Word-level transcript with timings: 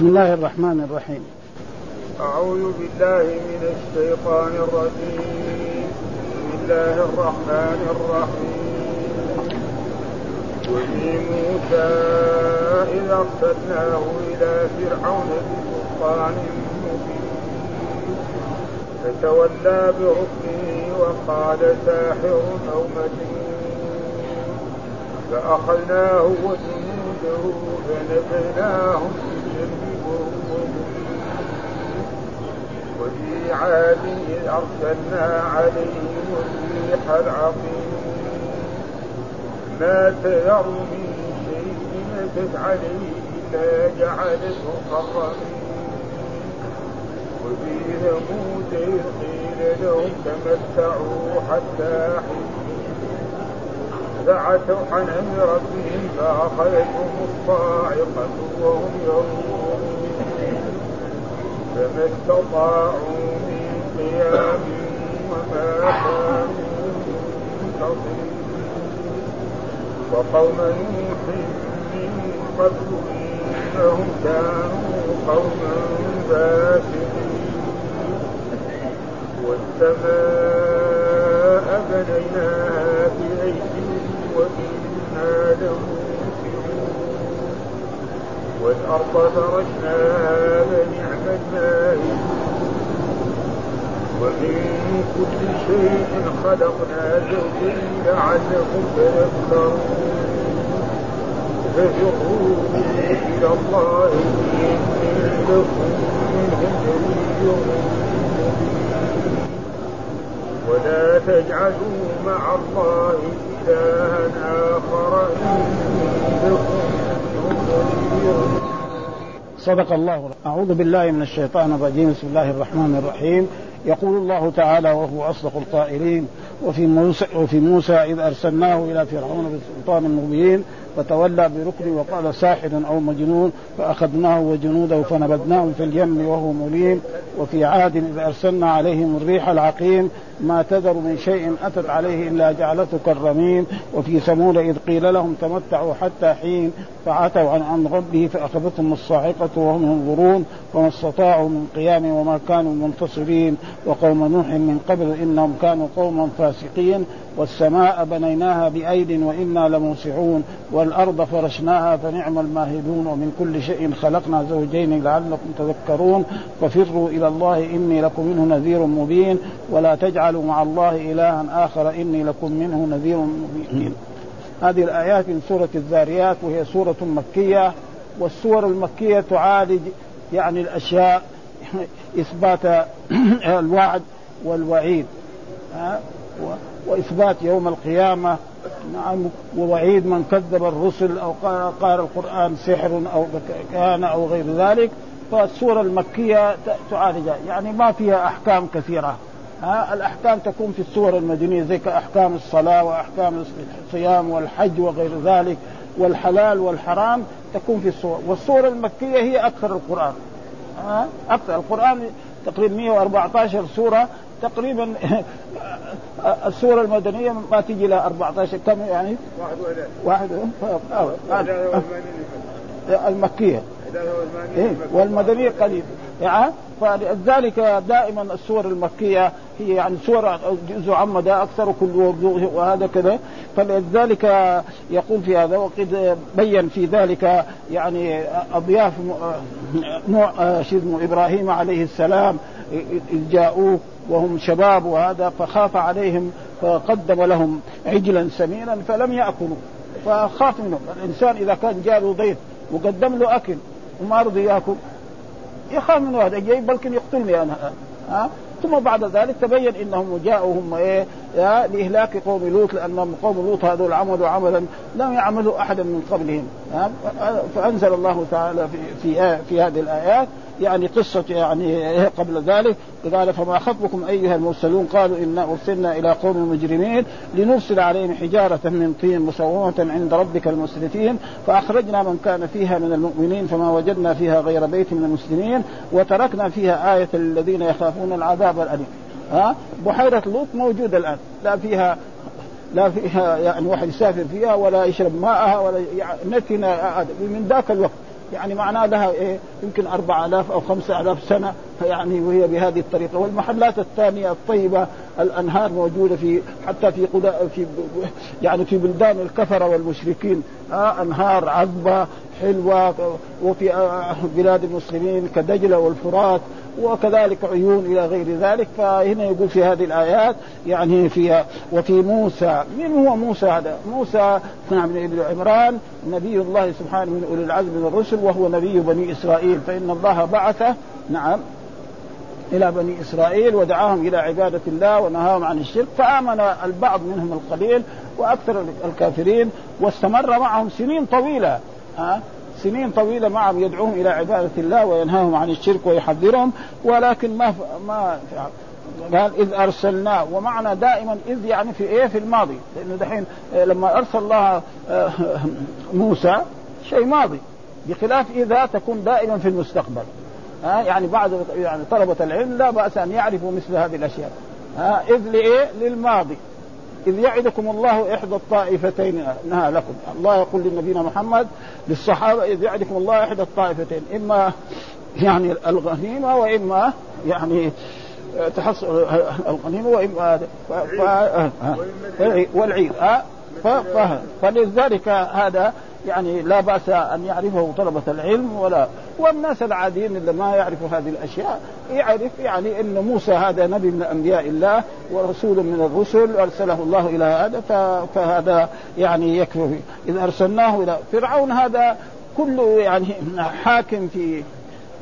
بسم 0.00 0.08
الله 0.08 0.34
الرحمن 0.34 0.88
الرحيم. 0.90 1.22
أعوذ 2.20 2.72
بالله 2.78 3.24
من 3.50 3.62
الشيطان 3.74 4.52
الرجيم. 4.64 5.88
بسم 6.24 6.50
الله 6.62 6.94
الرحمن 7.08 7.80
الرحيم. 7.94 8.60
وفي 10.72 11.08
موسى 11.32 11.88
إذا 12.96 13.14
أرسلناه 13.24 14.04
إلى 14.28 14.52
فرعون 14.76 15.30
بسلطان 15.52 16.34
مبين. 16.84 17.26
فتولى 19.04 19.80
بركنه 20.00 20.96
وقال 21.00 21.76
ساحر 21.86 22.42
أو 22.72 22.82
مجنون 22.96 23.50
فأخذناه 25.30 26.22
وجنوده 26.22 27.44
فنبذناهم 27.88 29.12
وفي 33.00 33.52
عاد 33.52 33.98
أرسلنا 34.48 35.42
عليهم 35.56 36.26
الريح 36.40 37.10
العقيم. 37.10 37.90
ما 39.80 40.14
تذر 40.24 40.66
من 40.68 41.04
شيء 41.46 41.80
أتت 42.20 42.56
عليه 42.56 43.20
إلا 43.54 43.88
جعلته 43.98 44.66
قرمين 44.92 45.60
وفي 47.44 47.74
ثمود 48.02 48.72
قيل 49.20 49.76
لهم 49.82 50.10
تمتعوا 50.24 51.40
حتى 51.50 52.20
حين 52.28 52.50
فعتوا 54.26 54.84
عن 54.92 55.08
أمر 55.08 55.38
ربهم 55.54 56.08
فأخذتهم 56.18 57.10
الصاعقة 57.28 58.28
وهم 58.62 58.90
ينظرون 59.04 59.59
فما 61.80 62.04
استطاعوا 62.04 63.24
من 63.48 63.72
قيام 63.98 64.60
وما 65.30 65.68
كانوا 65.80 66.92
منتصرين 67.62 68.34
وقوم 70.12 70.58
نوح 70.58 71.22
من 71.94 72.12
قبل 72.58 72.88
انهم 73.52 74.08
كانوا 74.24 75.04
قوما 75.28 75.76
فاسقين 76.30 77.44
والسماء 79.44 81.66
بنيناها 81.90 83.08
بأيد 83.18 83.74
وإنا 84.36 85.32
لموسعون 85.60 85.99
والأرض 88.62 89.14
فرشناها 89.34 90.64
فنعم 90.64 91.24
الماهدون 91.26 92.50
ومن 94.22 95.04
كل 95.16 95.46
شيء 95.66 96.24
خلقنا 96.44 97.20
زوجين 97.30 97.78
لعلكم 98.06 98.82
تذكرون 98.96 99.78
ففروا 101.76 102.56
إلى 103.04 103.46
الله 103.46 104.10
إني 104.12 105.42
لكم 105.48 105.90
منه 106.32 107.56
ولا 110.70 111.18
تجعلوا 111.18 112.08
مع 112.26 112.54
الله 112.54 113.18
إلها 113.68 114.76
آخر 114.76 115.28
إني 115.42 116.50
لكم 116.50 117.09
صدق 119.58 119.92
الله. 119.92 120.30
أعوذ 120.46 120.74
بالله 120.74 121.10
من 121.10 121.22
الشيطان 121.22 121.72
الرجيم. 121.72 122.10
بسم 122.10 122.26
الله 122.26 122.50
الرحمن 122.50 123.02
الرحيم. 123.04 123.48
يقول 123.86 124.16
الله 124.16 124.52
تعالى 124.56 124.90
وهو 124.90 125.30
أصدق 125.30 125.56
القائلين 125.56 126.28
وفي 126.64 126.86
موسى, 126.86 127.26
وفي 127.36 127.60
موسى 127.60 127.92
إذ 127.92 128.18
أرسلناه 128.18 128.84
إلى 128.84 129.06
فرعون 129.06 129.58
بسلطان 129.58 130.02
مبين 130.02 130.64
فتولى 130.96 131.50
بركن 131.56 131.92
وقال 131.92 132.34
ساحر 132.34 132.70
أو 132.88 133.00
مجنون 133.00 133.52
فأخذناه 133.78 134.40
وجنوده 134.40 135.02
فنبذناهم 135.02 135.72
في 135.72 135.84
اليم 135.84 136.26
وهو 136.26 136.52
مليم 136.52 137.00
وفي 137.38 137.64
عاد 137.64 137.96
إذ 137.96 138.18
أرسلنا 138.18 138.70
عليهم 138.70 139.16
الريح 139.16 139.48
العقيم 139.48 140.10
ما 140.40 140.62
تذر 140.62 140.92
من 140.92 141.18
شيء 141.24 141.54
أتت 141.62 141.90
عليه 141.90 142.28
إلا 142.28 142.52
جعلته 142.52 142.98
كالرميم 143.06 143.66
وفي 143.94 144.20
ثمود 144.20 144.56
إذ 144.56 144.76
قيل 144.78 145.14
لهم 145.14 145.34
تمتعوا 145.40 145.94
حتى 145.94 146.34
حين 146.34 146.72
فعتوا 147.06 147.50
عن 147.50 147.62
أمر 147.62 147.96
ربه 147.96 148.26
فأخذتهم 148.32 148.92
الصاعقة 148.92 149.50
وهم 149.56 149.82
ينظرون 149.82 150.44
وما 150.74 150.88
استطاعوا 150.88 151.48
من 151.48 151.66
قيام 151.76 152.06
وما 152.06 152.40
كانوا 152.48 152.74
منتصرين 152.74 153.56
وقوم 153.86 154.32
نوح 154.32 154.46
من 154.46 154.80
قبل 154.88 155.16
إنهم 155.22 155.54
كانوا 155.62 155.88
قوما 155.96 156.28
فاسقين 156.38 157.04
والسماء 157.36 158.04
بنيناها 158.10 158.68
بأيد 158.68 159.22
وإنا 159.22 159.68
لموسعون 159.68 160.44
والأرض 160.72 161.24
فرشناها 161.24 161.96
فنعم 161.96 162.38
الماهدون 162.38 163.06
ومن 163.06 163.34
كل 163.38 163.62
شيء 163.62 163.92
خلقنا 163.92 164.44
زوجين 164.50 165.02
لعلكم 165.02 165.52
تذكرون 165.58 166.24
ففروا 166.60 167.08
إلى 167.08 167.28
الله 167.28 167.58
إني 167.58 168.00
لكم 168.00 168.26
منه 168.26 168.56
نذير 168.56 168.86
مبين 168.86 169.38
ولا 169.70 169.94
تجعلوا 169.94 170.44
مع 170.44 170.62
الله 170.62 171.12
إلها 171.12 171.64
آخر 171.64 171.90
إني 171.90 172.22
لكم 172.22 172.52
منه 172.52 172.88
نذير 172.90 173.16
مبين. 173.16 173.94
هذه 174.62 174.82
الآيات 174.82 175.28
من 175.28 175.42
سورة 175.48 175.68
الذاريات 175.74 176.36
وهي 176.42 176.64
سورة 176.64 176.96
مكية 177.00 177.72
والسور 178.18 178.66
المكية 178.66 179.24
تعالج 179.30 179.80
يعني 180.32 180.60
الأشياء 180.60 181.22
إثبات 182.18 182.86
الوعد 183.58 184.02
والوعيد. 184.44 185.06
وإثبات 186.86 187.36
يوم 187.42 187.68
القيامة. 187.68 188.36
نعم 188.92 189.24
ووعيد 189.56 190.06
من 190.06 190.24
كذب 190.30 190.64
الرسل 190.64 191.18
أو 191.18 191.34
قال 191.80 192.00
القرآن 192.00 192.56
سحر 192.56 193.02
أو 193.14 193.26
كان 193.72 194.04
أو 194.04 194.26
غير 194.26 194.44
ذلك. 194.46 194.90
فالسورة 195.32 195.80
المكية 195.80 196.56
تعالج. 196.90 197.30
يعني 197.46 197.72
ما 197.72 197.92
فيها 197.92 198.26
أحكام 198.26 198.66
كثيرة. 198.74 199.16
ها 199.62 199.94
الأحكام 199.94 200.38
تكون 200.38 200.72
في 200.72 200.82
السور 200.82 201.16
المدنية 201.16 201.62
زي 201.62 201.78
كأحكام 201.78 202.34
الصلاة 202.34 202.84
وأحكام 202.84 203.44
الصيام 203.86 204.30
والحج 204.30 204.80
وغير 204.80 205.10
ذلك 205.24 205.56
والحلال 205.98 206.58
والحرام 206.58 207.24
تكون 207.54 207.80
في 207.80 207.88
السور. 207.88 208.20
والسورة 208.26 208.68
المكية 208.68 209.18
هي 209.18 209.36
أكثر 209.36 209.72
القرآن. 209.72 210.12
ها 210.84 211.08
أكثر. 211.30 211.56
القرآن 211.56 212.02
تقريبا 212.46 212.76
114 212.76 213.64
سورة 213.76 214.08
تقريبا 214.42 214.94
السورة 216.46 216.82
المدنية 216.82 217.34
ما 217.50 217.60
تجي 217.60 217.86
لها 217.86 218.06
14 218.06 218.58
كم 218.66 218.80
يعني؟ 218.80 219.16
واحد 220.04 220.30
واحد 221.30 221.48
المكية. 223.08 223.62
إيه 224.56 224.70
والمدنية 224.92 225.52
قليل. 225.60 225.82
يعني 226.22 226.52
فلذلك 226.80 227.82
دائما 227.88 228.22
السور 228.22 228.64
المكية 228.64 229.32
هي 229.58 229.74
يعني 229.74 229.96
سور 230.06 230.38
جزء 230.68 230.92
عامة 230.92 231.20
ده 231.20 231.42
أكثر 231.42 231.74
كل 231.80 232.14
وهذا 232.54 232.86
كذا. 232.86 233.18
فلذلك 233.56 234.24
يقول 234.90 235.22
في 235.22 235.36
هذا 235.36 235.56
وقد 235.56 236.16
بين 236.36 236.68
في 236.68 236.84
ذلك 236.84 237.44
يعني 237.70 238.22
أضياف 238.54 238.92
نوع 240.08 240.32
إبراهيم 241.02 241.50
عليه 241.50 241.84
السلام 241.84 242.38
جاءوه 243.30 243.78
وهم 244.10 244.38
شباب 244.38 244.84
وهذا 244.84 245.32
فخاف 245.38 245.76
عليهم 245.76 246.32
فقدم 246.62 247.22
لهم 247.22 247.60
عجلا 247.86 248.28
سمينا 248.38 248.76
فلم 248.88 249.12
يأكلوا. 249.12 249.56
فخاف 250.06 250.60
منهم. 250.60 250.80
الإنسان 250.96 251.36
إذا 251.36 251.54
كان 251.54 251.82
جاء 251.84 252.00
له 252.00 252.12
ضيف 252.12 252.36
وقدم 252.72 253.18
له 253.18 253.36
أكل 253.36 253.56
وما 254.02 254.22
رضي 254.22 254.44
يأكل 254.44 254.74
يخاف 255.70 256.02
منه 256.02 256.22
هذا. 256.22 256.38
جاي 256.38 256.60
بلكن 256.60 256.94
يقتلني 256.94 257.42
أنا. 257.42 257.56
ها؟ 258.10 258.30
ثم 258.62 258.78
بعد 258.78 259.04
ذلك 259.04 259.34
تبين 259.40 259.74
إنهم 259.74 260.20
جاءوا 260.24 260.54
هم 260.54 260.74
إيه 260.74 261.06
لإهلاك 261.36 262.16
قوم 262.16 262.48
لوط 262.48 262.74
لأنهم 262.74 263.14
قوم 263.22 263.36
لوط 263.36 263.64
هذول 263.64 263.92
عملوا 263.92 264.28
عملا 264.28 264.62
لم 264.96 265.12
يعملوا 265.12 265.60
احدا 265.60 265.82
من 265.82 266.02
قبلهم. 266.10 266.46
فأنزل 267.54 267.94
الله 267.94 268.26
تعالى 268.30 268.68
في 268.68 268.78
في, 269.02 269.38
في 269.48 269.62
هذه 269.62 269.80
الآيات 269.80 270.28
يعني 270.60 270.86
قصة 270.86 271.24
يعني 271.28 272.04
قبل 272.06 272.42
ذلك. 272.42 272.76
قال 273.14 273.32
فما 273.32 273.58
خطبكم 273.58 274.04
أيها 274.08 274.34
المرسلون 274.34 274.86
قالوا 274.86 275.18
إنا 275.18 275.44
أرسلنا 275.44 275.96
إلى 275.98 276.12
قوم 276.12 276.52
مجرمين 276.52 277.04
لنرسل 277.34 277.80
عليهم 277.80 278.14
حجارة 278.14 278.60
من 278.64 278.94
طين 279.00 279.20
مسومة 279.20 279.74
عند 279.78 280.14
ربك 280.14 280.48
المسرفين 280.48 281.18
فأخرجنا 281.46 282.02
من 282.02 282.20
كان 282.24 282.46
فيها 282.46 282.78
من 282.78 282.92
المؤمنين 282.92 283.46
فما 283.46 283.70
وجدنا 283.70 284.14
فيها 284.14 284.40
غير 284.40 284.66
بيت 284.66 284.92
من 284.92 285.04
المسلمين 285.04 285.62
وتركنا 285.92 286.48
فيها 286.48 286.96
آية 286.96 287.08
للذين 287.14 287.62
يخافون 287.62 288.12
العذاب 288.12 288.60
الأليم. 288.60 288.86
ها؟ 289.32 289.56
بحيرة 289.86 290.22
لوط 290.26 290.46
موجودة 290.54 290.98
الآن. 290.98 291.16
لا 291.44 291.56
فيها 291.56 291.98
لا 292.74 292.90
فيها 292.90 293.36
يعني 293.36 293.66
واحد 293.66 293.88
يسافر 293.88 294.24
فيها 294.24 294.54
ولا 294.54 294.84
يشرب 294.84 295.20
ماءها 295.20 295.58
ولا 295.58 295.78
يعني 295.96 296.18
من 297.20 297.46
ذاك 297.48 297.70
الوقت. 297.70 298.09
يعني 298.32 298.54
معناه 298.54 298.86
لها 298.86 299.10
إيه؟ 299.10 299.38
يمكن 299.62 299.86
4000 299.86 300.50
أو 300.50 300.60
5000 300.60 301.22
سنة. 301.28 301.54
يعني 301.86 302.20
وهي 302.20 302.46
بهذه 302.46 302.80
الطريقة. 302.80 303.18
والمحلات 303.18 303.78
الثانية 303.78 304.32
الطيبة 304.32 304.86
الأنهار 305.20 305.72
موجودة 305.72 306.16
في 306.16 306.40
حتى 306.66 306.92
في 306.92 307.06
في 307.54 307.66
يعني 308.42 308.64
في 308.64 308.78
بلدان 308.78 309.20
الكفرة 309.20 309.66
والمشركين. 309.66 310.42
آه 310.72 311.02
أنهار 311.02 311.48
عذبة 311.48 312.06
حلوة 312.40 312.94
وفي 313.42 313.74
آه، 313.74 314.16
بلاد 314.36 314.64
المسلمين 314.64 315.28
كدجلة 315.34 315.78
والفرات 315.78 316.40
وكذلك 316.82 317.38
عيون 317.44 317.86
إلى 317.86 318.06
غير 318.06 318.26
ذلك. 318.40 318.68
فهنا 318.78 319.24
يقول 319.24 319.48
في 319.48 319.64
هذه 319.64 319.84
الآيات 319.84 320.36
يعني 320.66 321.08
في 321.08 321.44
وفي 321.72 321.92
موسى 321.92 322.64
من 322.78 323.06
هو 323.06 323.16
موسى 323.16 323.46
هذا؟ 323.46 323.78
موسى 323.90 324.40
نعم 324.70 324.88
بن 324.88 325.04
إبن 325.04 325.20
عمران 325.30 325.78
نبي 326.10 326.40
الله 326.40 326.72
سبحانه 326.72 327.10
من 327.10 327.26
أولي 327.30 327.44
العزم 327.44 327.68
من 327.68 327.86
الرسل 327.86 328.16
وهو 328.16 328.48
نبي 328.48 328.80
بني 328.80 329.12
إسرائيل. 329.12 329.60
فإن 329.66 329.90
الله 329.90 330.24
بعثه 330.24 330.74
نعم 331.10 331.40
إلى 332.52 332.72
بني 332.72 333.00
إسرائيل 333.00 333.54
ودعاهم 333.54 334.06
إلى 334.06 334.16
عبادة 334.16 334.60
الله 334.66 335.00
ونهاهم 335.00 335.44
عن 335.44 335.58
الشرك 335.58 335.86
فآمن 335.98 336.40
البعض 336.64 337.00
منهم 337.02 337.32
القليل 337.32 337.82
وأكثر 338.18 338.64
الكافرين 338.84 339.50
واستمر 339.80 340.38
معهم 340.38 340.68
سنين 340.70 341.06
طويلة 341.06 341.60
ها؟ 341.98 342.20
سنين 342.62 342.90
طويلة 342.90 343.28
معهم 343.28 343.60
يدعوهم 343.60 343.92
إلى 343.92 344.08
عبادة 344.08 344.50
الله 344.58 344.86
وينهاهم 344.86 345.34
عن 345.34 345.50
الشرك 345.50 345.86
ويحذرهم 345.86 346.52
ولكن 346.84 347.36
ما 347.36 347.54
ما 347.86 348.18
قال 349.12 349.40
إذ 349.40 349.52
ارسلناه 349.52 350.26
ومعنى 350.32 350.76
دائما 350.76 351.18
إذ 351.28 351.44
يعني 351.44 351.72
في 351.72 351.84
إيه؟ 351.84 352.06
في 352.06 352.18
الماضي 352.18 352.58
لأنه 352.76 352.96
دحين 352.96 353.24
لما 353.54 353.98
أرسل 353.98 354.18
الله 354.18 354.62
آه، 354.90 355.10
موسى 355.94 356.36
شيء 356.90 357.04
ماضي 357.04 357.38
بخلاف 357.86 358.26
إذا 358.34 358.66
تكون 358.66 359.04
دائما 359.04 359.38
في 359.38 359.48
المستقبل. 359.48 360.02
ها؟ 360.64 360.82
يعني 360.82 361.06
بعض 361.06 361.30
يعني 361.56 361.82
طلبة 361.90 362.16
العلم 362.20 362.58
لا 362.58 362.70
بأس 362.70 362.98
أن 362.98 363.10
يعرفوا 363.10 363.52
مثل 363.52 363.76
هذه 363.76 363.96
الأشياء. 363.96 364.30
ها؟ 364.78 365.02
إذ 365.08 365.18
لإيه؟ 365.18 365.70
للماضي. 365.80 366.36
إذ 367.06 367.18
يعدكم 367.18 367.70
الله 367.70 368.14
إحدى 368.14 368.34
الطائفتين. 368.34 369.26
انها 369.44 369.70
لكم. 369.70 369.94
الله 370.18 370.36
يقول 370.36 370.62
لنبينا 370.62 371.02
محمد 371.02 371.46
للصحابة 371.88 372.44
إذ 372.44 372.62
يعدكم 372.62 372.96
الله 372.96 373.24
إحدى 373.24 373.42
الطائفتين. 373.42 374.02
إما 374.16 374.52
يعني 375.16 375.54
الغنيمة 375.66 376.36
وإما 376.36 376.92
يعني 377.26 377.70
تحصل 378.56 379.06
الغنيمة 379.46 379.88
وإما 379.88 380.40
والعيد. 382.54 382.92
فلذلك 384.42 385.08
هذا 385.08 385.72
يعني 386.06 386.42
لا 386.42 386.60
بأس 386.60 386.88
أن 386.88 387.24
يعرفه 387.24 387.72
طلبة 387.76 388.02
العلم 388.08 388.56
ولا 388.56 388.88
والناس 389.18 389.62
العاديين 389.62 390.16
اللي 390.16 390.32
ما 390.32 390.56
يعرفوا 390.56 390.88
هذه 390.88 391.08
الأشياء 391.08 391.60
يعرف 391.92 392.38
يعني 392.38 392.80
إن 392.80 392.94
موسى 392.94 393.32
هذا 393.32 393.66
نبي 393.66 393.90
من 393.90 394.02
أنبياء 394.02 394.48
الله 394.48 394.82
ورسول 395.12 395.56
من 395.56 395.90
الرسل 395.92 396.36
أرسله 396.36 396.82
الله 396.82 397.06
إلى 397.06 397.24
هذا 397.24 397.60
فهذا 398.14 398.68
يعني 398.98 399.38
يكفي. 399.38 399.80
اذا 400.08 400.24
أرسلناه 400.24 400.82
إلى 400.82 400.98
فرعون 401.12 401.52
هذا 401.52 401.96
كله 402.36 402.80
يعني 402.80 403.06
حاكم 403.64 404.08
في 404.08 404.44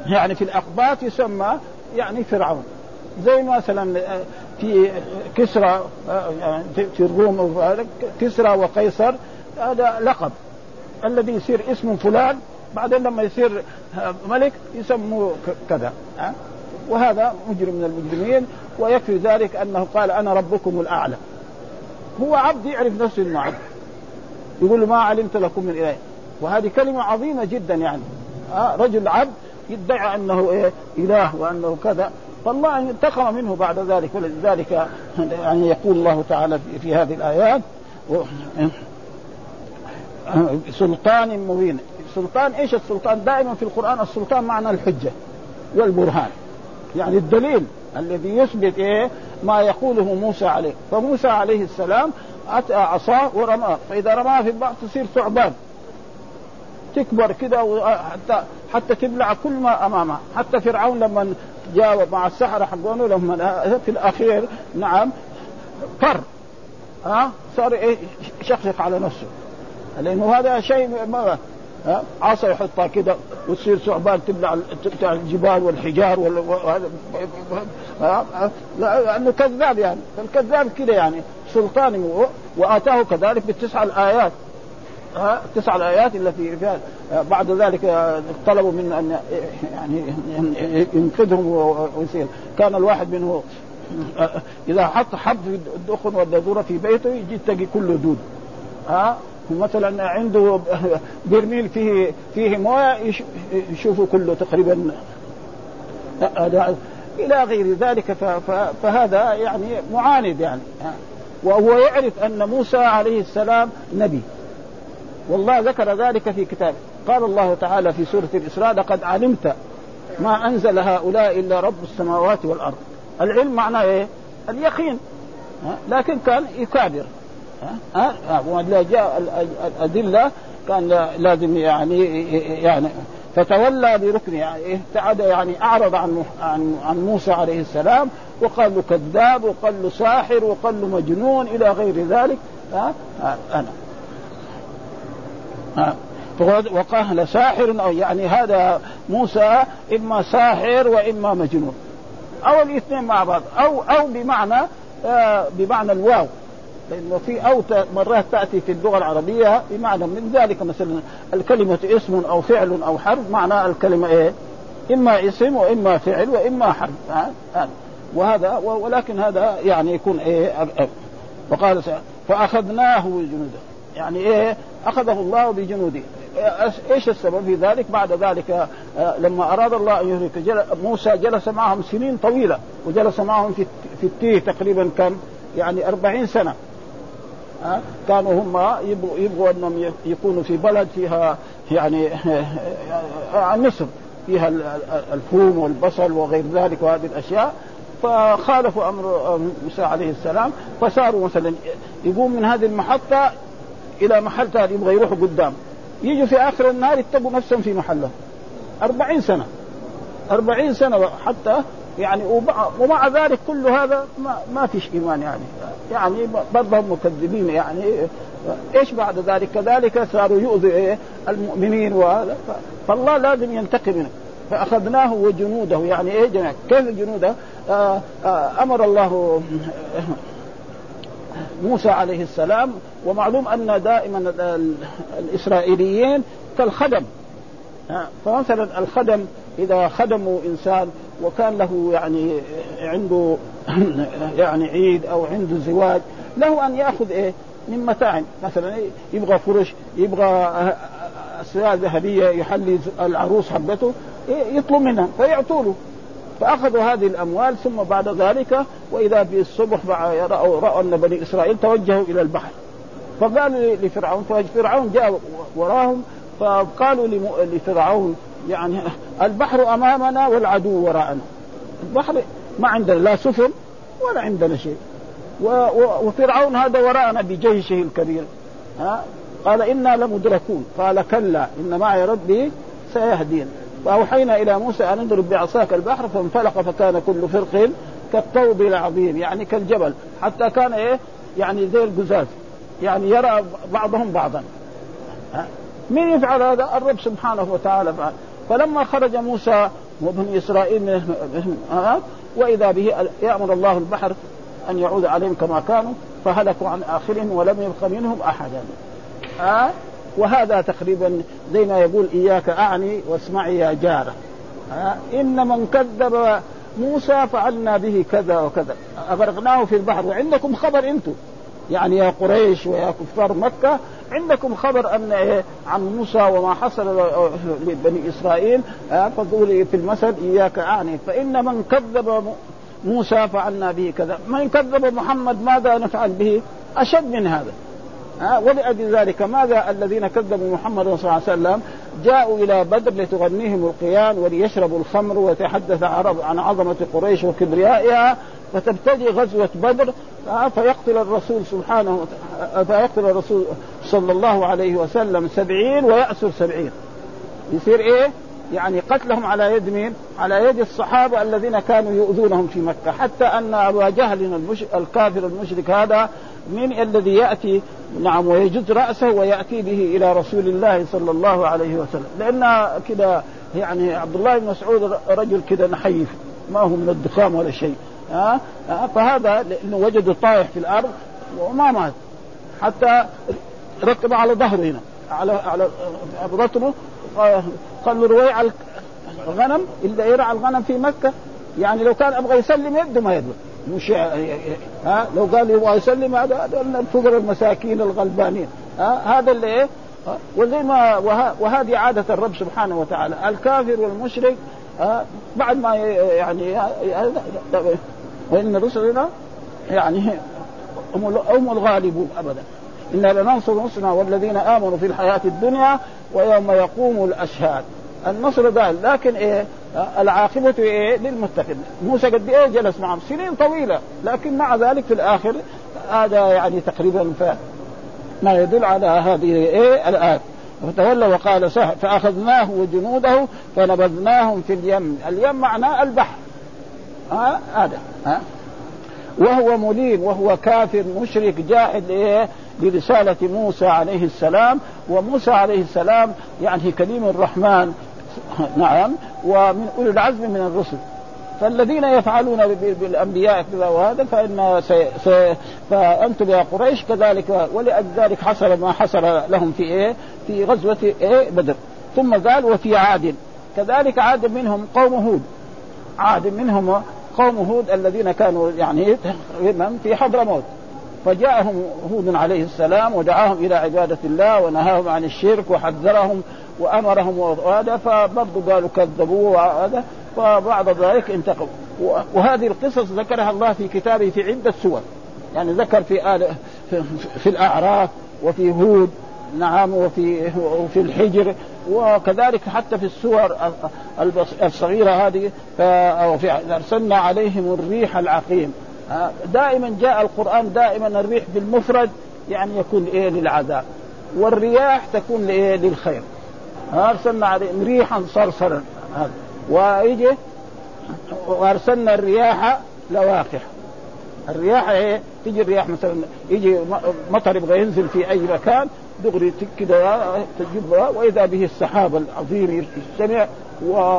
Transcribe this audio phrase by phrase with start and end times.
[0.07, 1.59] يعني في الأقباط يسمى
[1.97, 2.65] يعني فرعون.
[3.25, 4.01] زي مثلا
[4.61, 4.91] في
[5.35, 5.85] كسرى
[6.41, 7.63] يعني في الروم
[8.21, 9.15] كسرى وقيصر
[9.59, 10.33] هذا لقب.
[11.05, 12.39] الذي يصير اسم فلان
[12.77, 13.63] بعدين لما يصير
[14.29, 15.35] ملك يسموه
[15.69, 15.93] كذا
[16.89, 18.47] وهذا مجرم من المجرمين
[18.79, 21.17] ويكفي ذلك أنه قال أنا ربكم الأعلى.
[22.21, 23.59] هو عبد يعرف نفسه إنه عبد.
[24.63, 25.97] يقول ما علمت لكم من إله.
[26.41, 28.03] وهذه كلمة عظيمة جدا يعني.
[28.55, 29.33] آه رجل عبد
[29.71, 32.11] يدعي أنه إيه إله وأنه كذا.
[32.45, 34.89] فالله انتقم منه بعد ذلك ولذلك
[35.19, 37.61] يعني يقول الله تعالى في هذه الآيات
[40.71, 41.79] سلطان مبين.
[42.15, 45.11] سلطان إيش السلطان؟ دائما في القرآن السلطان معنى الحجة
[45.77, 46.31] والبرهان.
[46.97, 47.65] يعني الدليل
[47.97, 49.11] الذي يثبت إيه؟
[49.43, 50.73] ما يقوله موسى عليه.
[50.91, 52.11] فموسى عليه السلام
[52.49, 55.53] اتى عصاه ورماه فإذا رماها في البحر تصير ثعبان.
[56.95, 58.43] تكبر كده حتى
[58.73, 61.35] حتى تبلع كل ما امامها حتى فرعون لما
[61.75, 64.49] جاء مع السحرة حقونه لما في الأخير.
[64.75, 65.11] نعم.
[66.01, 66.21] فر.
[67.07, 67.97] ها؟ صار إيه؟
[68.43, 69.27] شخشق على نفسه.
[70.01, 71.39] لأنه هذا شيء ما
[72.23, 73.17] عصا يحطها كده
[73.49, 74.57] وتصير ثعبان تبلع
[75.13, 76.91] الجبال والحجار وهذا
[78.79, 80.01] لأنه كذاب يعني.
[80.17, 81.23] فالكذاب كده يعني.
[81.55, 82.25] سلطان
[82.57, 84.33] وآتاه كذلك بالتسع الآيات.
[85.17, 86.79] ها تسع الآيات التي فيها
[87.31, 87.81] بعد ذلك
[88.47, 89.19] طلبوا من أن
[89.75, 90.03] يعني
[90.95, 91.47] ينقذهم
[91.97, 92.27] ويصير.
[92.59, 93.43] كان الواحد منه
[94.69, 98.19] إذا حط حب في الدخن والدذورة في بيته يجي تلاقي كله دود.
[98.89, 99.17] ها؟
[99.51, 100.61] مثلا عنده
[101.27, 103.15] برميل فيه فيه موية
[103.73, 104.91] يشوفوا كله تقريبا
[107.19, 108.13] إلى غير ذلك
[108.83, 110.61] فهذا يعني معاند يعني.
[111.43, 114.21] وهو يعرف أن موسى عليه السلام نبي.
[115.29, 116.77] والله ذكر ذلك في كتابه
[117.09, 119.55] قال الله تعالى في سورة الإسراء لقد علمت
[120.19, 122.77] ما أنزل هؤلاء إلا رب السماوات والأرض.
[123.21, 124.07] العلم معناه إيه؟
[124.49, 124.99] اليقين.
[125.89, 127.05] لكن كان يكابر.
[127.95, 129.23] ها؟ ها؟ جاء
[129.67, 130.31] الأدلة
[130.69, 132.23] كان لازم يعني
[132.63, 132.89] يعني
[133.37, 138.09] فتولى بركنه يعني ابتعد يعني أعرض عن عن عن موسى عليه السلام
[138.41, 142.39] وقال له كذاب وقال له ساحر وقال له مجنون إلى غير ذلك.
[142.73, 142.95] ها؟
[143.55, 143.88] أنا.
[145.77, 145.95] ها
[146.73, 149.63] وقال ساحر أو يعني هذا موسى
[149.97, 151.75] إما ساحر وإما مجنون.
[152.47, 153.43] أو الاثنين مع بعض.
[153.59, 154.67] أو أو بمعنى
[155.07, 156.27] آه بمعنى الواو.
[156.91, 157.63] لأنه في أو
[157.95, 161.01] مرات تأتي في اللغة العربية بمعنى من ذلك مثلا
[161.35, 163.31] الكلمة اسم أو فعل أو حرف.
[163.31, 164.33] معنى الكلمة إيه؟
[164.93, 166.91] إما اسم وإما فعل وإما حرف.
[167.11, 167.69] ها؟
[168.15, 170.69] وهذا ولكن هذا يعني يكون إيه؟
[171.51, 171.83] وقال
[172.29, 173.68] فأخذناه بجنوده
[173.99, 176.01] يعني إيه أخذه الله بجنوده
[176.91, 181.83] إيش السبب في ذلك؟ بعد ذلك آه، لما أراد الله أن يهلك موسى جلس معهم
[181.83, 183.67] سنين طويلة وجلس معهم في
[184.01, 185.17] في التيه تقريبا كم؟
[185.57, 186.55] يعني أربعين سنة
[188.09, 191.39] كانوا هم يبغوا, يبغوا أنهم يكونوا في بلد فيها
[191.71, 192.09] يعني
[193.57, 193.85] مصر
[194.27, 194.49] فيها
[195.13, 197.55] الفوم والبصل وغير ذلك وهذه الأشياء
[198.03, 201.55] فخالفوا أمر موسى عليه السلام فصاروا مثلا
[202.05, 203.33] يقوم من هذه المحطة
[204.03, 205.53] إلى محل ثاني يبغى يروحوا قدام.
[206.03, 208.11] يجوا في آخر النهار يتقوا نفسهم في محله.
[208.83, 209.47] أربعين سنة.
[210.31, 211.63] أربعين سنة حتى
[211.99, 212.23] يعني
[212.81, 215.43] ومع ذلك كل هذا ما, ما فيش إيمان يعني.
[215.93, 217.83] يعني برضهم مكذبين يعني.
[218.75, 222.37] إيش بعد ذلك؟ كذلك صاروا يؤذوا إيه؟ المؤمنين وهذا
[222.89, 224.11] فالله لازم ينتقم منه.
[224.51, 227.35] فأخذناه وجنوده يعني إيه جميع كيف جنوده؟
[227.71, 229.43] آه آه أمر الله
[231.63, 232.73] موسى عليه السلام
[233.07, 234.33] ومعلوم أن دائما
[235.19, 236.23] الإسرائيليين
[236.59, 237.03] كالخدم.
[238.25, 239.25] فمثلا الخدم
[239.59, 240.89] إذا خدموا إنسان
[241.23, 242.41] وكان له يعني
[242.81, 243.37] عنده
[244.39, 246.01] يعني عيد أو عنده زواج
[246.37, 247.33] له أن يأخذ إيه؟
[247.69, 248.23] من متاع.
[248.43, 248.77] مثلا
[249.13, 250.53] يبغى فرش يبغى
[251.41, 253.93] اسياء ذهبية يحلي العروس حبته
[254.29, 255.75] يطلب منها فيعطوا له
[256.41, 262.05] فأخذوا هذه الأموال ثم بعد ذلك وإذا في الصبح راوا رأوا أن بني إسرائيل توجهوا
[262.09, 262.51] إلى البحر.
[263.21, 265.21] فقال لفرعون ففرعون جاء
[265.57, 266.03] وراهم
[266.41, 267.07] فقالوا
[267.53, 268.17] لفرعون
[268.49, 268.81] يعني
[269.23, 271.21] البحر أمامنا والعدو وراءنا.
[271.83, 272.23] البحر
[272.59, 273.51] ما عندنا لا سفن
[274.01, 274.77] ولا عندنا شيء.
[276.03, 278.25] وفرعون هذا وراءنا بجيشه الكبير.
[278.81, 279.05] ها؟
[279.45, 280.65] قال إنا لمدركون.
[280.79, 282.51] قال كلا إن معي ربي
[282.95, 283.49] سيهدين.
[283.85, 287.71] فاوحينا إلى موسى أن اضرب بعصاك البحر فانفلق فكان كل فرق
[288.13, 290.99] كالطوب العظيم يعني كالجبل حتى كان إيه؟
[291.39, 292.27] يعني زي القزاز
[292.83, 294.43] يعني يرى بعضهم بعضا.
[295.91, 298.13] مين يفعل هذا؟ الرب سبحانه وتعالى فعل.
[298.49, 299.69] فلما خرج موسى
[300.03, 301.57] وبني إسرائيل من
[302.37, 302.93] وإذا به
[303.23, 304.13] يأمر الله البحر
[304.71, 305.93] أن يعود عليهم كما كانوا
[306.25, 308.61] فهلكوا عن آخرهم ولم يبق منهم أحدا.
[309.41, 309.71] ها؟
[310.17, 314.15] وهذا تقريبا زي ما يقول إياك أعني واسمعي يا جارة.
[314.73, 316.41] ها؟ إن من كذب
[316.81, 318.77] موسى فعلنا به كذا وكذا.
[319.11, 320.07] أغرقناه في البحر.
[320.07, 321.13] وعندكم خبر أنتم.
[321.71, 323.79] يعني يا قريش ويا كفار مكة
[324.13, 327.11] عندكم خبر أن إيه عن موسى وما حصل
[327.67, 330.99] لبني إسرائيل؟ فقولي في المثل إياك أعني.
[331.07, 332.35] فإن من كذب
[332.85, 334.19] موسى فعلنا به كذا.
[334.29, 336.43] من كذب محمد ماذا نفعل به؟
[336.77, 337.53] أشد من هذا.
[338.21, 341.63] ها ولأجل ذلك ماذا الذين كذبوا محمد صلى الله عليه وسلم؟
[342.05, 348.17] جاءوا إلى بدر لتغنيهم القيان وليشربوا الخمر ويتحدث عرب عن عظمة قريش وكبريائها
[348.53, 349.93] فتبتدي غزوة بدر
[350.55, 352.07] فيقتل الرسول سبحانه
[352.67, 353.45] فيقتل الرسول
[353.85, 356.71] صلى الله عليه وسلم سبعين ويأسر سبعين.
[357.53, 358.11] يصير إيه؟
[358.53, 363.55] يعني قتلهم على يد مين؟ على يد الصحابة الذين كانوا يؤذونهم في مكة، حتى أن
[363.55, 364.65] أبا جهل المش...
[364.75, 366.09] الكافر المشرك هذا
[366.53, 367.63] من الذي يأتي
[368.03, 373.23] نعم ويجد رأسه ويأتي به إلى رسول الله صلى الله عليه وسلم، لأن كده
[373.57, 376.09] يعني عبد الله بن مسعود رجل كده نحيف
[376.53, 377.75] ما هو من الضخام ولا شيء،
[378.13, 378.41] ها؟
[378.95, 380.91] فهذا لأنه وجده طايح في الأرض
[381.39, 381.93] وما مات.
[382.63, 383.05] حتى
[383.85, 385.69] ركب على ظهره هنا على على
[386.33, 386.75] بطنه
[387.89, 388.43] قال له رويع
[389.29, 391.13] الغنم إلا يرعى الغنم في مكة.
[391.59, 393.33] يعني لو كان أبغى يسلم يده ما يده
[393.75, 393.91] مش
[394.85, 396.49] ها؟ لو قال يبغى يسلم هذا
[396.81, 398.47] الفقراء المساكين الغلبانين.
[398.79, 399.69] ها؟ هذا اللي إيه؟
[400.37, 400.97] وزي ما
[401.41, 403.15] وهذه عادة الرب سبحانه وتعالى.
[403.29, 404.37] الكافر والمشرك
[405.37, 406.53] بعد ما يعني
[408.31, 409.09] وان رسلنا
[409.71, 410.13] يعني
[411.31, 412.43] هم الغالبون ابدا.
[412.95, 415.79] إنا لننصر رسلنا والذين آمنوا في الحياة الدنيا
[416.15, 417.65] ويوم يقوم الأشهاد.
[418.07, 419.45] النصر ده لكن إيه
[419.99, 421.65] العاقبة إيه للمتقين.
[421.83, 425.35] موسى قد إيه جلس معهم؟ سنين طويلة لكن مع ذلك في الآخر
[425.91, 427.23] هذا يعني تقريبا ف
[428.23, 430.21] ما يدل على هذه إيه الآية.
[430.67, 433.27] فتولى وقال ساحر فأخذناه وجنوده
[433.57, 434.99] فنبذناهم في اليم.
[435.09, 436.15] اليم معناه البحر.
[437.13, 437.79] ها؟ هذا.
[438.07, 438.21] ها؟
[439.19, 442.29] وهو مليم وهو كافر مشرك جاحد إيه
[442.63, 444.61] برسالة موسى عليه السلام.
[444.89, 446.13] وموسى عليه السلام
[446.43, 447.75] يعني كليم الرحمن.
[448.57, 448.93] نعم
[449.25, 450.77] ومن أولي العزم من الرسل.
[451.41, 452.47] فالذين يفعلون
[452.81, 455.35] بالأنبياء كذا وهذا فإن سي سي
[455.71, 459.95] فأنتم يا قريش كذلك ولذلك حصل ما حصل لهم في إيه؟
[460.27, 461.55] في غزوة إيه؟ بدر.
[461.97, 463.15] ثم قال وفي عاد.
[463.57, 465.23] كذلك عاد منهم قوم هود.
[465.99, 466.83] عاد منهم
[467.19, 468.97] قوم هود الذين كانوا يعني
[469.83, 470.43] في حضرموت
[471.09, 476.23] فجاءهم هود عليه السلام ودعاهم إلى عبادة الله ونهاهم عن الشرك وحذرهم
[476.59, 479.85] وأمرهم وهذا فبرضه قالوا كذبوه وهذا
[480.17, 481.49] فبعد ذلك انتقموا
[482.15, 484.81] وهذه القصص ذكرها الله في كتابه في عدة سور.
[485.35, 486.27] يعني ذكر في آل
[486.71, 486.83] في,
[487.19, 487.91] في الأعراف
[488.23, 488.91] وفي هود
[489.39, 491.35] نعم وفي وفي الحجر
[491.71, 493.37] وكذلك حتى في السور
[494.43, 495.31] الصغيرة هذه
[496.51, 498.53] أرسلنا عليهم الريح العقيم.
[499.33, 501.91] دائما جاء القرآن دائما الريح بالمفرد
[502.31, 503.65] يعني يكون إيه للعذاب.
[504.17, 506.03] والرياح تكون لإيه؟ للخير.
[506.75, 508.63] أرسلنا عليهم ريحا صرصرا.
[509.51, 510.09] ويجي
[511.27, 513.41] وأرسلنا الرياح لواقح
[514.29, 515.95] الرياح إيه؟ تيجي الرياح مثلا
[516.31, 516.59] يجي
[517.11, 518.69] مطر يبغى ينزل في أي مكان
[519.05, 520.05] دغري كده
[520.39, 522.69] تجيبها وإذا به السحاب العظيم
[522.99, 523.27] يجتمع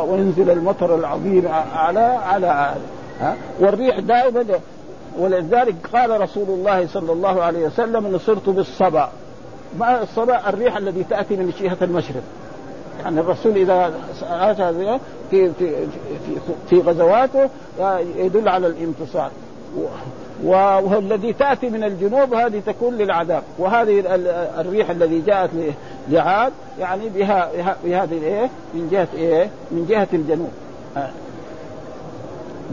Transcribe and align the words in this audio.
وينزل 0.07 0.49
المطر 0.49 0.95
العظيم 0.95 1.47
على 1.75 1.99
على 1.99 2.75
ها؟ 3.21 3.35
والريح 3.59 3.99
دائما 3.99 4.45
ولذلك 5.17 5.75
قال 5.93 6.21
رسول 6.21 6.49
الله 6.49 6.87
صلى 6.87 7.11
الله 7.11 7.41
عليه 7.41 7.65
وسلم 7.65 8.07
نصرت 8.07 8.49
بالصبا. 8.49 9.09
ما 9.79 10.03
الصبا؟ 10.03 10.49
الريح 10.49 10.77
الذي 10.77 11.03
تأتي 11.03 11.35
من 11.35 11.53
جهه 11.61 11.77
المشرق. 11.81 12.23
يعني 13.03 13.19
الرسول 13.19 13.57
إذا 13.57 13.93
آتى 14.23 14.99
في 15.29 15.51
في 15.59 15.71
في, 16.69 16.81
غزواته 16.81 17.49
يدل 18.17 18.49
على 18.49 18.67
الانتصار. 18.67 19.31
والذي 20.43 21.33
تأتي 21.33 21.69
من 21.69 21.83
الجنوب 21.83 22.33
هذه 22.33 22.61
تكون 22.65 22.97
للعذاب. 22.97 23.43
وهذه 23.57 24.03
الريح 24.59 24.89
الذي 24.89 25.21
جاءت 25.21 25.49
لعاد 26.09 26.53
يعني 26.79 27.09
بها 27.09 27.49
بهذه 27.83 28.17
الايه 28.17 28.49
من 28.73 28.89
جهة 28.91 29.07
إيه؟ 29.13 29.49
من 29.71 29.85
جهة 29.89 30.07
الجنوب. 30.13 30.51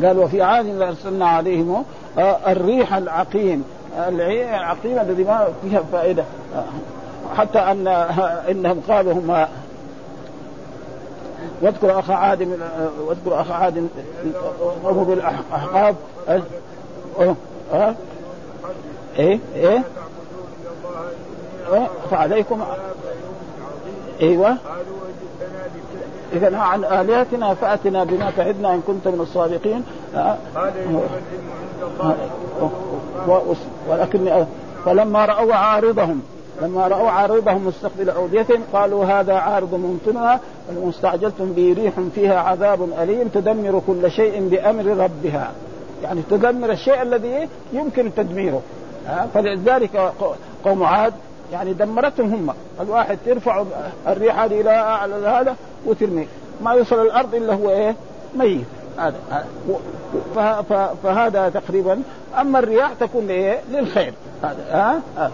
قال 0.02 0.18
وفي 0.18 0.42
عاد 0.42 0.82
أرسلنا 0.82 1.28
عليهم 1.28 1.84
الريح 2.18 2.94
العقيم. 2.94 3.64
العقيم 4.08 4.99
الذي 4.99 5.25
ما 5.25 5.49
فيها 5.62 5.82
فائدة. 5.92 6.25
حتى 7.37 7.58
أن 7.58 7.88
إنهم 8.49 8.82
قالوا 8.88 9.12
هم 9.12 9.46
واذكر 11.62 11.99
أخ 11.99 12.11
عاد 12.11 12.58
واذكر 13.00 13.40
أخ 13.40 13.50
عاد 13.50 13.88
وهو 14.82 15.04
بالأحقاب 15.04 15.96
ها 17.73 17.94
إيه 19.18 19.38
إيه 19.56 19.82
فعليكم. 22.11 22.64
إيوه. 24.20 24.56
إذا 26.33 26.56
عن 26.56 26.85
آلهتنا 26.85 27.54
فأتنا 27.54 28.04
بما 28.04 28.33
تعدنا 28.37 28.75
إن 28.75 28.83
كنت 28.87 29.09
من 29.09 29.21
الصادقين. 29.21 29.83
ولكن 33.88 34.47
فلما 34.85 35.25
رأوا 35.25 35.54
عارضهم 35.54 36.23
لما 36.62 36.88
رأوا 36.88 37.11
عارضهم 37.11 37.66
مستقبل 37.66 38.11
أوديتهم 38.11 38.62
قالوا 38.73 39.04
هذا 39.04 39.35
عارض 39.35 39.75
ممطرنا 39.75 40.40
المستعجلتم 40.71 41.52
به 41.52 41.75
ريح 41.78 41.92
فيها 42.14 42.40
عذاب 42.40 42.88
أليم 43.02 43.28
تدمر 43.28 43.83
كل 43.87 44.11
شيء 44.11 44.49
بأمر 44.49 44.87
ربها. 44.87 45.52
يعني 46.02 46.23
تدمر 46.30 46.71
الشيء 46.71 47.02
الذي 47.02 47.49
يمكن 47.73 48.14
تدميره. 48.14 48.62
فلذلك 49.35 50.12
قوم 50.64 50.83
عاد 50.83 51.12
يعني 51.52 51.72
دمرتهم 51.72 52.34
هم. 52.34 52.54
الواحد 52.80 53.18
ترفع 53.26 53.64
الريح 54.08 54.38
هذه 54.38 54.60
إلى 54.60 54.70
اعلى 54.70 55.14
هذا 55.14 55.56
وترميه 55.86 56.26
ما 56.62 56.72
يوصل 56.72 57.02
الأرض 57.06 57.34
إلا 57.34 57.54
هو 57.54 57.70
إيه؟ 57.70 57.94
ميت. 58.34 58.64
هذا. 58.98 59.16
فهذا 61.02 61.48
تقريبا. 61.48 62.02
أما 62.40 62.58
الرياح 62.58 62.92
تكون 63.00 63.30
إيه؟ 63.30 63.60
للخير. 63.71 64.12
هذا. 64.42 65.02
ها؟ 65.16 65.30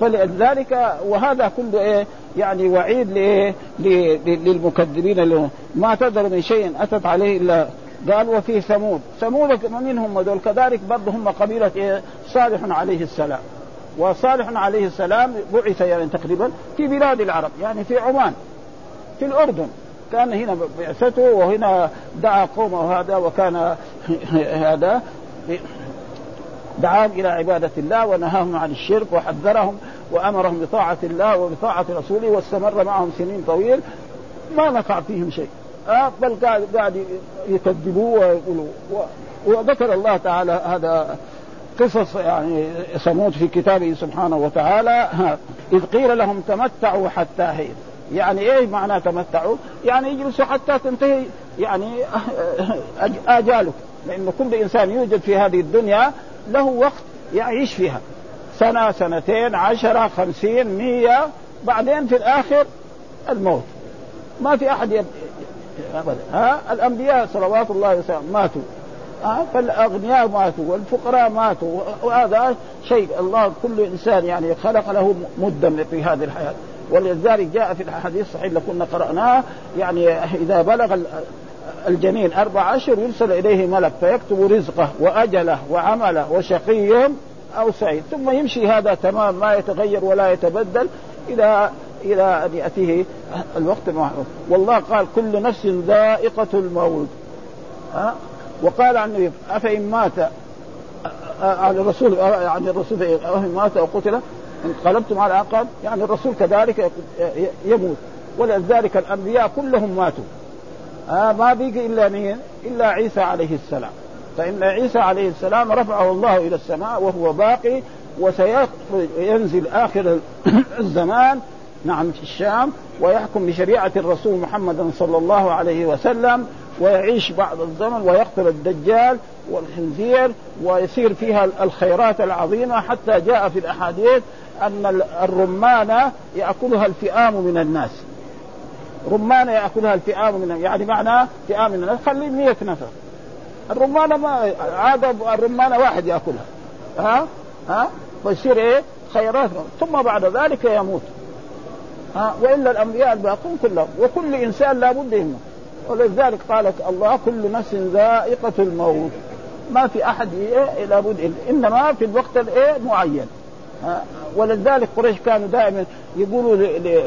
فلذلك 0.00 0.98
وهذا 1.06 1.52
كله 1.56 1.80
إيه؟ 1.80 2.06
يعني 2.36 2.68
وعيد 2.68 3.12
لايه 3.12 3.54
للمكذبين 4.26 5.50
ما 5.74 5.94
تذر 5.94 6.28
من 6.28 6.42
شيء 6.42 6.72
أتت 6.80 7.06
عليه 7.06 7.36
إلا 7.36 7.66
قال 8.10 8.28
وفي 8.28 8.60
ثمود. 8.60 9.00
ثمود 9.20 9.66
من 9.66 9.98
هم 9.98 10.20
دول 10.20 10.38
كذلك 10.38 10.80
برضه 10.90 11.10
هم 11.10 11.28
قبيلة 11.28 11.70
إيه؟ 11.76 12.02
صالح 12.28 12.78
عليه 12.78 13.02
السلام. 13.02 13.40
وصالح 13.98 14.48
عليه 14.48 14.86
السلام 14.86 15.34
بعث 15.54 15.80
يعني 15.80 16.06
تقريبا 16.06 16.50
في 16.76 16.86
بلاد 16.86 17.20
العرب 17.20 17.50
يعني 17.60 17.84
في 17.84 17.98
عمان 17.98 18.32
في 19.18 19.24
الأردن. 19.24 19.68
كان 20.12 20.32
هنا 20.32 20.56
بعثته 20.78 21.22
وهنا 21.22 21.90
دعا 22.22 22.48
قومه 22.56 23.00
هذا 23.00 23.16
وكان 23.16 23.76
هذا 24.66 25.02
دعاهم 26.78 27.10
إلى 27.10 27.28
عبادة 27.28 27.70
الله 27.76 28.06
ونهاهم 28.06 28.56
عن 28.56 28.70
الشرك 28.70 29.06
وحذرهم 29.12 29.78
وأمرهم 30.10 30.60
بطاعة 30.60 30.98
الله 31.02 31.38
وبطاعة 31.38 31.86
رسوله 31.90 32.28
واستمر 32.28 32.84
معهم 32.84 33.12
سنين 33.18 33.44
طويل. 33.46 33.80
ما 34.56 34.70
نفع 34.70 35.00
فيهم 35.00 35.30
شيء. 35.30 35.48
آه 35.88 36.12
بل 36.22 36.36
قاعد 36.42 36.66
قاعد 36.74 37.04
يكذبوه 37.48 38.20
ويقولوا. 38.20 38.66
وذكر 39.46 39.94
الله 39.94 40.16
تعالى 40.16 40.52
هذا 40.52 41.16
قصص 41.80 42.16
يعني 42.16 42.68
ثمود 43.04 43.32
في 43.32 43.48
كتابه 43.48 43.94
سبحانه 43.94 44.36
وتعالى 44.36 45.08
إذ 45.72 45.84
قيل 45.84 46.18
لهم 46.18 46.40
تمتعوا 46.40 47.08
حتى 47.08 47.46
حين 47.46 47.74
يعني 48.14 48.40
إيه 48.40 48.66
معنى 48.66 49.00
تمتعوا؟ 49.00 49.56
يعني 49.84 50.08
يجلسوا 50.08 50.44
حتى 50.44 50.78
تنتهي 50.78 51.22
يعني 51.58 51.90
اجالك 53.28 53.72
لأنه 54.06 54.32
كل 54.38 54.54
إنسان 54.54 54.90
يوجد 54.90 55.20
في 55.20 55.36
هذه 55.36 55.60
الدنيا 55.60 56.12
له 56.50 56.62
وقت 56.62 57.02
يعيش 57.34 57.74
فيها. 57.74 58.00
سنة 58.58 58.92
سنتين 58.92 59.54
عشرة 59.54 60.08
خمسين 60.08 60.66
مية 60.66 61.26
بعدين 61.64 62.06
في 62.06 62.16
الآخر 62.16 62.66
الموت. 63.28 63.62
ما 64.40 64.56
في 64.56 64.70
أحد 64.70 64.92
يب... 64.92 65.06
أبدا 65.94 66.18
ها 66.32 66.60
الأنبياء 66.72 67.28
صلوات 67.32 67.70
الله 67.70 67.96
وسلامه 67.96 68.32
ماتوا. 68.32 68.62
فالأغنياء 69.54 70.28
ماتوا 70.28 70.64
والفقراء 70.66 71.30
ماتوا 71.30 71.80
وهذا 72.02 72.56
شيء 72.88 73.08
الله 73.20 73.52
كل 73.62 73.80
إنسان 73.80 74.24
يعني 74.24 74.54
خلق 74.54 74.90
له 74.90 75.14
مده 75.38 75.84
في 75.90 76.02
هذه 76.02 76.24
الحياة. 76.24 76.54
ولذلك 76.90 77.46
جاء 77.46 77.74
في 77.74 77.82
الحديث 77.82 78.26
الصحيح 78.26 78.44
اللي 78.44 78.60
كنا 78.60 78.84
قرأناه 78.92 79.42
يعني 79.78 80.08
إذا 80.34 80.62
بلغ 80.62 80.96
الجنين 81.88 82.32
أربع 82.32 82.76
اشهر 82.76 82.98
يرسل 82.98 83.32
إليه 83.32 83.66
ملك 83.66 83.92
فيكتب 84.00 84.52
رزقه 84.52 84.88
وأجله 85.00 85.58
وعمله 85.70 86.32
وشقي 86.32 87.08
أو 87.58 87.72
سعيد. 87.72 88.02
ثم 88.10 88.30
يمشي 88.30 88.68
هذا 88.68 88.94
تمام 88.94 89.34
ما 89.34 89.54
يتغير 89.54 90.04
ولا 90.04 90.32
يتبدل 90.32 90.88
إلى 91.28 91.70
إلى 92.04 92.44
أن 92.44 92.56
يأتيه 92.56 93.04
الوقت 93.56 93.88
المعلوم. 93.88 94.26
والله 94.48 94.78
قال 94.78 95.06
كل 95.14 95.42
نفس 95.42 95.66
ذائقة 95.66 96.46
الموت. 96.54 97.08
ها 97.94 98.14
وقال 98.62 98.96
عن 98.96 99.08
النبي 99.08 99.30
أفإن 99.50 99.90
مات 99.90 100.30
عن 101.42 101.76
الرسول 101.76 102.14
يعني 102.18 102.70
الرسول 102.70 103.02
أفإن 103.02 103.52
مات 103.54 103.76
أو 103.76 103.88
قتل 103.94 104.20
انقلبتم 104.64 105.18
على 105.18 105.34
عقاب 105.34 105.66
يعني 105.84 106.04
الرسول 106.04 106.34
كذلك 106.34 106.90
يموت. 107.64 107.96
ولذلك 108.38 108.96
الأنبياء 108.96 109.50
كلهم 109.56 109.96
ماتوا. 109.96 110.24
آه 111.10 111.32
ما 111.32 111.54
بقي 111.54 111.86
إلا 111.86 112.08
مين؟ 112.08 112.36
إلا 112.64 112.86
عيسى 112.86 113.20
عليه 113.20 113.54
السلام. 113.54 113.90
فإن 114.36 114.62
عيسى 114.62 114.98
عليه 114.98 115.28
السلام 115.28 115.72
رفعه 115.72 116.10
الله 116.10 116.36
إلى 116.36 116.56
السماء 116.56 117.02
وهو 117.02 117.32
باقي 117.32 117.82
وسينزل 118.20 119.66
آخر 119.66 120.18
الزمان 120.78 121.40
نعم 121.84 122.10
في 122.10 122.22
الشام 122.22 122.72
ويحكم 123.00 123.46
بشريعة 123.46 123.92
الرسول 123.96 124.38
محمد 124.38 124.90
صلى 124.98 125.18
الله 125.18 125.50
عليه 125.50 125.86
وسلم. 125.86 126.46
ويعيش 126.80 127.32
بعض 127.32 127.60
الزمن 127.60 128.00
ويقتل 128.00 128.48
الدجال 128.48 129.18
والخنزير 129.50 130.32
ويصير 130.64 131.14
فيها 131.14 131.44
الخيرات 131.60 132.20
العظيمة 132.20 132.80
حتى 132.80 133.20
جاء 133.20 133.48
في 133.48 133.58
الأحاديث 133.58 134.22
أن 134.62 135.02
الرمان 135.22 136.10
يأكلها 136.36 136.86
الفئام 136.86 137.34
من 137.34 137.58
الناس. 137.58 137.90
رمانة 139.10 139.52
يأكلها 139.52 139.94
الفئام 139.94 140.34
من 140.34 140.60
يعني 140.62 140.84
معناه 140.84 141.28
فئام 141.48 141.70
من 141.70 141.82
الناس. 141.82 141.98
خلي 142.06 142.30
100 142.30 142.56
نفر. 142.62 142.86
الرمانة 143.70 144.16
ما 144.16 144.52
عاد 144.76 145.04
الرمانة 145.04 145.78
واحد 145.78 146.06
يأكلها. 146.06 146.44
ها؟ 146.98 147.26
ها؟ 147.68 147.90
ويصير 148.24 148.56
إيه؟ 148.56 148.82
خيرات. 149.14 149.50
ثم 149.80 150.02
بعد 150.02 150.24
ذلك 150.24 150.64
يموت. 150.64 151.02
ها؟ 152.16 152.34
وإلا 152.42 152.70
الأنبياء 152.70 153.12
الباقون 153.12 153.58
كلهم. 153.62 153.88
وكل 154.00 154.34
إنسان 154.34 154.80
لابد 154.80 155.12
يموت. 155.12 155.40
ولذلك 155.88 156.38
قال 156.48 156.72
الله 156.88 157.18
كل 157.24 157.52
نفس 157.52 157.74
ذائقة 157.74 158.52
الموت. 158.58 159.10
ما 159.70 159.86
في 159.86 160.04
أحد 160.04 160.34
إيه 160.34 160.84
لابد 160.84 161.34
إنما 161.50 161.92
في 161.92 162.04
الوقت 162.04 162.36
الإيه؟ 162.36 162.78
معين. 162.78 163.26
ولذلك 164.36 164.88
قريش 164.96 165.16
كانوا 165.26 165.46
دائما 165.46 165.84
يقولوا 166.16 166.56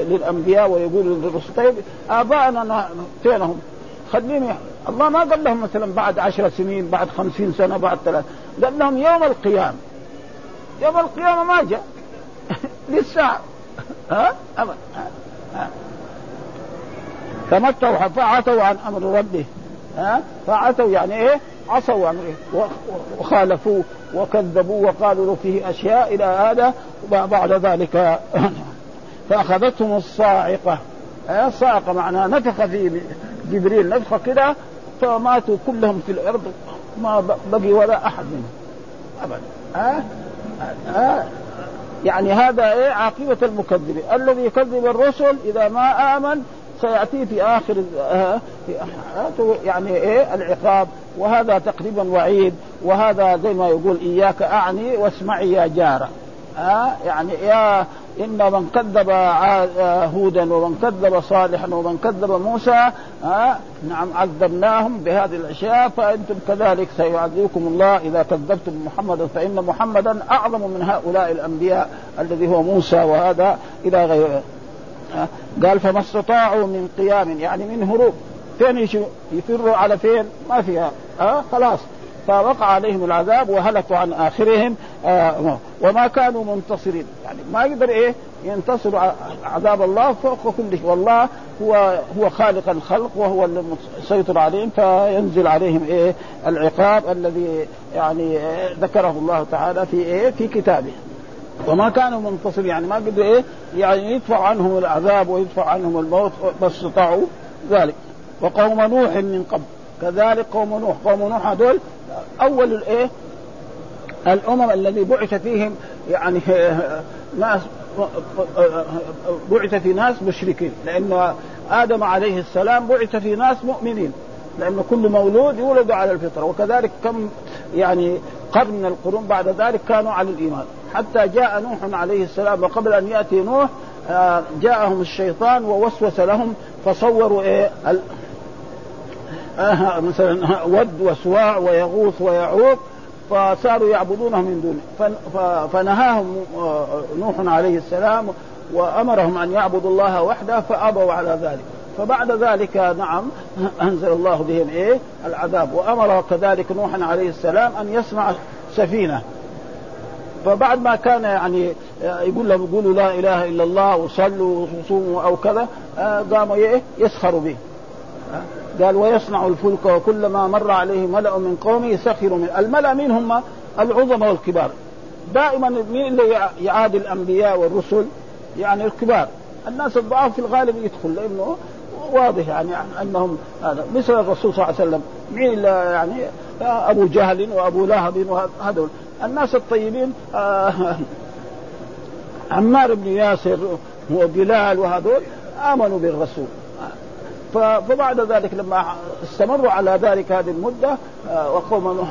للأنبياء 0.09 0.69
ويقولوا 0.69 1.15
للرسل 1.15 1.53
طيب 1.55 1.73
ابائنا 2.09 2.89
فينهم؟ 3.23 3.59
خليني 4.13 4.55
الله 4.89 5.09
ما 5.09 5.19
قال 5.19 5.43
لهم 5.43 5.61
مثلا 5.61 5.93
بعد 5.93 6.19
عشر 6.19 6.49
سنين 6.49 6.89
بعد 6.89 7.09
خمسين 7.09 7.53
سنة 7.57 7.77
بعد 7.77 7.97
ثلاث. 8.05 8.25
قال 8.63 8.79
لهم 8.79 8.97
يوم 8.97 9.23
القيامة. 9.23 9.75
يوم 10.81 10.97
القيامة 10.97 11.43
ما 11.43 11.63
جاء. 11.63 11.83
للساعة. 12.89 13.39
ها؟ 14.11 14.35
أبدا. 14.57 14.75
تمتعوا 17.51 18.07
فعتوا 18.07 18.63
عن 18.63 18.77
أمر 18.87 19.17
ربه. 19.17 19.45
ها؟ 19.97 20.21
فعتوا 20.47 20.89
يعني 20.89 21.15
إيه؟ 21.15 21.39
عصوا 21.69 22.09
امره 22.09 22.69
وخالفوه 23.19 23.83
وكذبوا 24.15 24.87
وقالوا 24.87 25.25
له 25.25 25.37
فيه 25.43 25.69
أشياء 25.69 26.15
إلى 26.15 26.23
هذا 26.23 26.73
وبعد 27.11 27.51
ذلك 27.51 28.19
فأخذتهم 29.29 29.97
الصاعقة. 29.97 30.77
الصاعقة 31.29 31.93
معناها 31.93 32.27
نفخ 32.27 32.65
في 32.65 33.01
جبريل 33.51 33.89
نفخه 33.89 34.19
كده 34.25 34.55
فماتوا 35.01 35.57
كلهم 35.67 36.01
في 36.05 36.11
الأرض 36.11 36.41
ما 37.01 37.23
بقي 37.51 37.73
ولا 37.73 38.07
أحد 38.07 38.23
منهم. 38.25 38.49
ابدا. 39.23 39.41
ها؟ 39.75 40.03
ها؟ 40.87 41.27
يعني 42.05 42.33
هذا 42.33 42.73
إيه؟ 42.73 42.89
عاقبة 42.89 43.37
المكذب 43.41 44.03
الذي 44.13 44.45
يكذب 44.45 44.85
الرسل 44.85 45.37
إذا 45.45 45.67
ما 45.67 46.17
آمن 46.17 46.43
سيأتي 46.81 47.25
في 47.25 47.43
آخر 47.43 47.83
آه، 47.99 48.39
يعني 49.65 49.95
إيه 49.95 50.33
العقاب. 50.33 50.87
وهذا 51.17 51.59
تقريبا 51.59 52.03
وعيد. 52.03 52.53
وهذا 52.83 53.37
زي 53.37 53.53
ما 53.53 53.67
يقول 53.67 53.97
إياك 54.01 54.41
أعني 54.41 54.97
واسمعي 54.97 55.51
يا 55.51 55.67
جارة. 55.67 56.09
ها 56.57 56.85
آه 56.85 57.07
يعني 57.07 57.33
يا 57.33 57.85
إن 58.19 58.51
من 58.51 58.69
كذب 58.75 59.09
آه، 59.09 60.05
هودا 60.05 60.53
ومن 60.53 60.77
كذب 60.81 61.19
صالحا 61.19 61.67
ومن 61.67 61.97
كذب 62.03 62.31
موسى 62.31 62.71
ها 62.71 63.51
آه 63.51 63.57
نعم 63.89 64.07
عذبناهم 64.15 64.97
بهذه 64.97 65.35
الأشياء 65.35 65.89
فأنتم 65.89 66.35
كذلك 66.47 66.87
سيعذبكم 66.97 67.67
الله. 67.67 67.97
إذا 67.97 68.23
كذبتم 68.23 68.85
محمدا 68.85 69.27
فإن 69.27 69.55
محمدا 69.55 70.19
أعظم 70.31 70.61
من 70.61 70.81
هؤلاء 70.81 71.31
الأنبياء 71.31 71.89
الذي 72.19 72.47
هو 72.47 72.63
موسى 72.63 73.03
وهذا 73.03 73.57
إلى 73.85 74.05
غيره 74.05 74.41
قال 75.63 75.79
فما 75.79 75.99
استطاعوا 75.99 76.67
من 76.67 76.89
قيام 76.97 77.39
يعني 77.39 77.63
من 77.63 77.83
هروب. 77.83 78.13
فين 78.59 78.77
يفروا 79.31 79.75
على 79.75 79.97
فين؟ 79.97 80.23
ما 80.49 80.61
فيها. 80.61 80.91
أه 81.21 81.43
خلاص. 81.51 81.79
فوقع 82.27 82.65
عليهم 82.65 83.03
العذاب 83.03 83.49
وهلكوا 83.49 83.97
عن 83.97 84.13
آخرهم. 84.13 84.75
آه 85.05 85.57
وما 85.81 86.07
كانوا 86.07 86.55
منتصرين. 86.55 87.05
يعني 87.25 87.39
ما 87.53 87.65
يقدر 87.65 87.89
إيه؟ 87.89 88.13
ينتصر 88.43 89.11
عذاب 89.43 89.81
الله 89.81 90.13
فوق 90.13 90.53
كل 90.57 90.77
شيء 90.77 90.85
والله 90.85 91.27
هو 91.61 91.99
هو 92.19 92.29
خالق 92.29 92.69
الخلق 92.69 93.11
وهو 93.15 93.45
المسيطر 93.45 94.37
عليهم 94.37 94.69
فينزل 94.69 95.47
عليهم 95.47 95.85
إيه؟ 95.89 96.13
العقاب 96.47 97.03
الذي 97.11 97.67
يعني 97.95 98.39
ذكره 98.81 99.11
الله 99.11 99.45
تعالى 99.51 99.85
في 99.85 99.97
إيه؟ 99.97 100.29
في 100.29 100.47
كتابه. 100.47 100.91
وما 101.67 101.89
كانوا 101.89 102.31
منتصرين 102.31 102.67
يعني 102.67 102.87
ما 102.87 102.95
قدروا 102.95 103.25
إيه؟ 103.25 103.43
يعني 103.77 104.11
يدفع 104.11 104.47
عنهم 104.47 104.77
العذاب 104.77 105.29
ويدفع 105.29 105.69
عنهم 105.69 105.99
الموت 105.99 106.31
بس 106.61 106.71
استطاعوا 106.71 107.25
ذلك. 107.69 107.95
وقوم 108.41 108.81
نوح 108.81 109.15
من 109.15 109.45
قبل. 109.51 109.63
كذلك 110.01 110.45
قوم 110.53 110.69
نوح. 110.79 110.95
قوم 111.05 111.19
نوح 111.19 111.47
هذول 111.47 111.79
أول 112.41 112.73
الايه 112.73 113.09
الأمم 114.27 114.71
الذي 114.71 115.03
بعث 115.03 115.33
فيهم 115.33 115.75
يعني 116.11 116.39
ناس 117.39 117.61
بعث 119.51 119.75
في 119.75 119.93
ناس 119.93 120.23
مشركين. 120.23 120.71
لأن 120.85 121.33
آدم 121.71 122.03
عليه 122.03 122.39
السلام 122.39 122.87
بعث 122.87 123.15
في 123.15 123.35
ناس 123.35 123.57
مؤمنين. 123.63 124.13
لأن 124.59 124.83
كل 124.89 125.09
مولود 125.09 125.59
يولد 125.59 125.91
على 125.91 126.11
الفطرة. 126.11 126.43
وكذلك 126.43 126.91
كم 127.03 127.29
يعني 127.75 128.17
قرن 128.51 128.85
القرون 128.85 129.27
بعد 129.27 129.47
ذلك 129.47 129.79
كانوا 129.87 130.11
على 130.11 130.29
الإيمان. 130.29 130.65
حتى 130.95 131.27
جاء 131.27 131.61
نوح 131.61 131.99
عليه 131.99 132.23
السلام 132.23 132.63
وقبل 132.63 132.93
أن 132.93 133.07
يأتي 133.07 133.41
نوح 133.41 133.69
آه، 134.09 134.43
جاءهم 134.61 135.01
الشيطان 135.01 135.65
ووسوس 135.65 136.19
لهم 136.19 136.53
فصوروا 136.85 137.41
إيه؟ 137.41 137.71
آه 139.59 139.99
مثلا 139.99 140.63
ود 140.63 141.01
وسواع 141.01 141.57
ويغوث 141.57 142.21
ويعوق 142.21 142.79
فصاروا 143.29 143.89
يعبدونه 143.89 144.41
من 144.41 144.61
دونه 144.61 145.15
فنهاهم 145.67 146.37
آه، 146.57 146.85
نوح 147.19 147.35
عليه 147.39 147.77
السلام 147.77 148.27
وأمرهم 148.73 149.37
أن 149.37 149.51
يعبدوا 149.51 149.89
الله 149.89 150.21
وحده 150.21 150.61
فأبوا 150.61 151.13
على 151.13 151.39
ذلك. 151.41 151.63
فبعد 151.97 152.31
ذلك 152.31 152.77
نعم 152.77 153.23
أنزل 153.81 154.11
الله 154.11 154.35
بهم 154.47 154.69
إيه؟ 154.69 154.99
العذاب. 155.25 155.73
وأمر 155.73 156.23
كذلك 156.29 156.71
نوحا 156.71 157.03
عليه 157.03 157.29
السلام 157.29 157.71
أن 157.81 157.93
يصنع 157.93 158.31
سفينة. 158.75 159.21
فبعد 160.45 160.81
ما 160.81 160.95
كان 160.95 161.23
يعني 161.23 161.73
يقول 162.01 162.49
لهم 162.49 162.63
يقولوا 162.63 162.93
لا 162.93 163.13
إله 163.13 163.45
إلا 163.45 163.63
الله 163.63 163.95
وصلوا 163.95 164.67
وصوموا 164.79 165.23
أو 165.23 165.35
كذا 165.35 165.67
آه، 165.99 166.25
قاموا 166.31 166.55
إيه؟ 166.55 166.81
يسخروا 166.97 167.41
به. 167.41 167.55
قال 168.81 168.95
ويصنع 168.95 169.47
الفلك 169.47 169.85
وكلما 169.85 170.47
مر 170.47 170.71
عليه 170.71 171.07
ملأ 171.07 171.37
من 171.37 171.57
قومه 171.61 171.95
سخروا 171.95 172.37
منه. 172.37 172.59
الملأ 172.59 172.93
مين 172.93 173.11
هم 173.11 173.41
العظماء 173.79 174.29
والكبار. 174.29 174.71
دائما 175.33 175.69
مين 175.69 176.07
اللي 176.07 176.49
يعادي 176.61 176.97
الأنبياء 176.97 177.59
والرسل؟ 177.59 178.05
يعني 178.59 178.85
الكبار. 178.85 179.27
الناس 179.67 179.97
الضعاف 179.97 180.33
في 180.33 180.39
الغالب 180.39 180.75
يدخل 180.77 181.15
لأنه 181.15 181.55
واضح 182.11 182.47
يعني 182.47 182.69
أنهم 183.01 183.37
هذا. 183.63 183.85
مثل 183.95 184.13
الرسول 184.19 184.53
صلى 184.53 184.63
الله 184.63 184.75
عليه 184.79 184.89
وسلم. 184.89 185.01
مين 185.33 185.59
يعني؟ 185.63 186.13
أبو 186.61 187.05
جهل 187.05 187.49
وأبو 187.51 187.85
لهب 187.85 188.25
وهذول. 188.29 188.89
الناس 189.23 189.55
الطيبين 189.55 190.13
آه 190.35 190.97
عمار 192.51 192.93
بن 192.93 193.07
ياسر 193.07 193.77
وبلال 194.13 194.79
وهذول 194.79 195.21
آمنوا 195.73 195.99
بالرسول. 195.99 196.47
فبعد 197.55 198.19
ذلك 198.19 198.53
لما 198.53 198.95
استمروا 199.23 199.71
على 199.71 199.99
ذلك 200.01 200.31
هذه 200.31 200.49
المدة 200.49 200.97
آه، 201.29 201.53
وقوم 201.53 202.07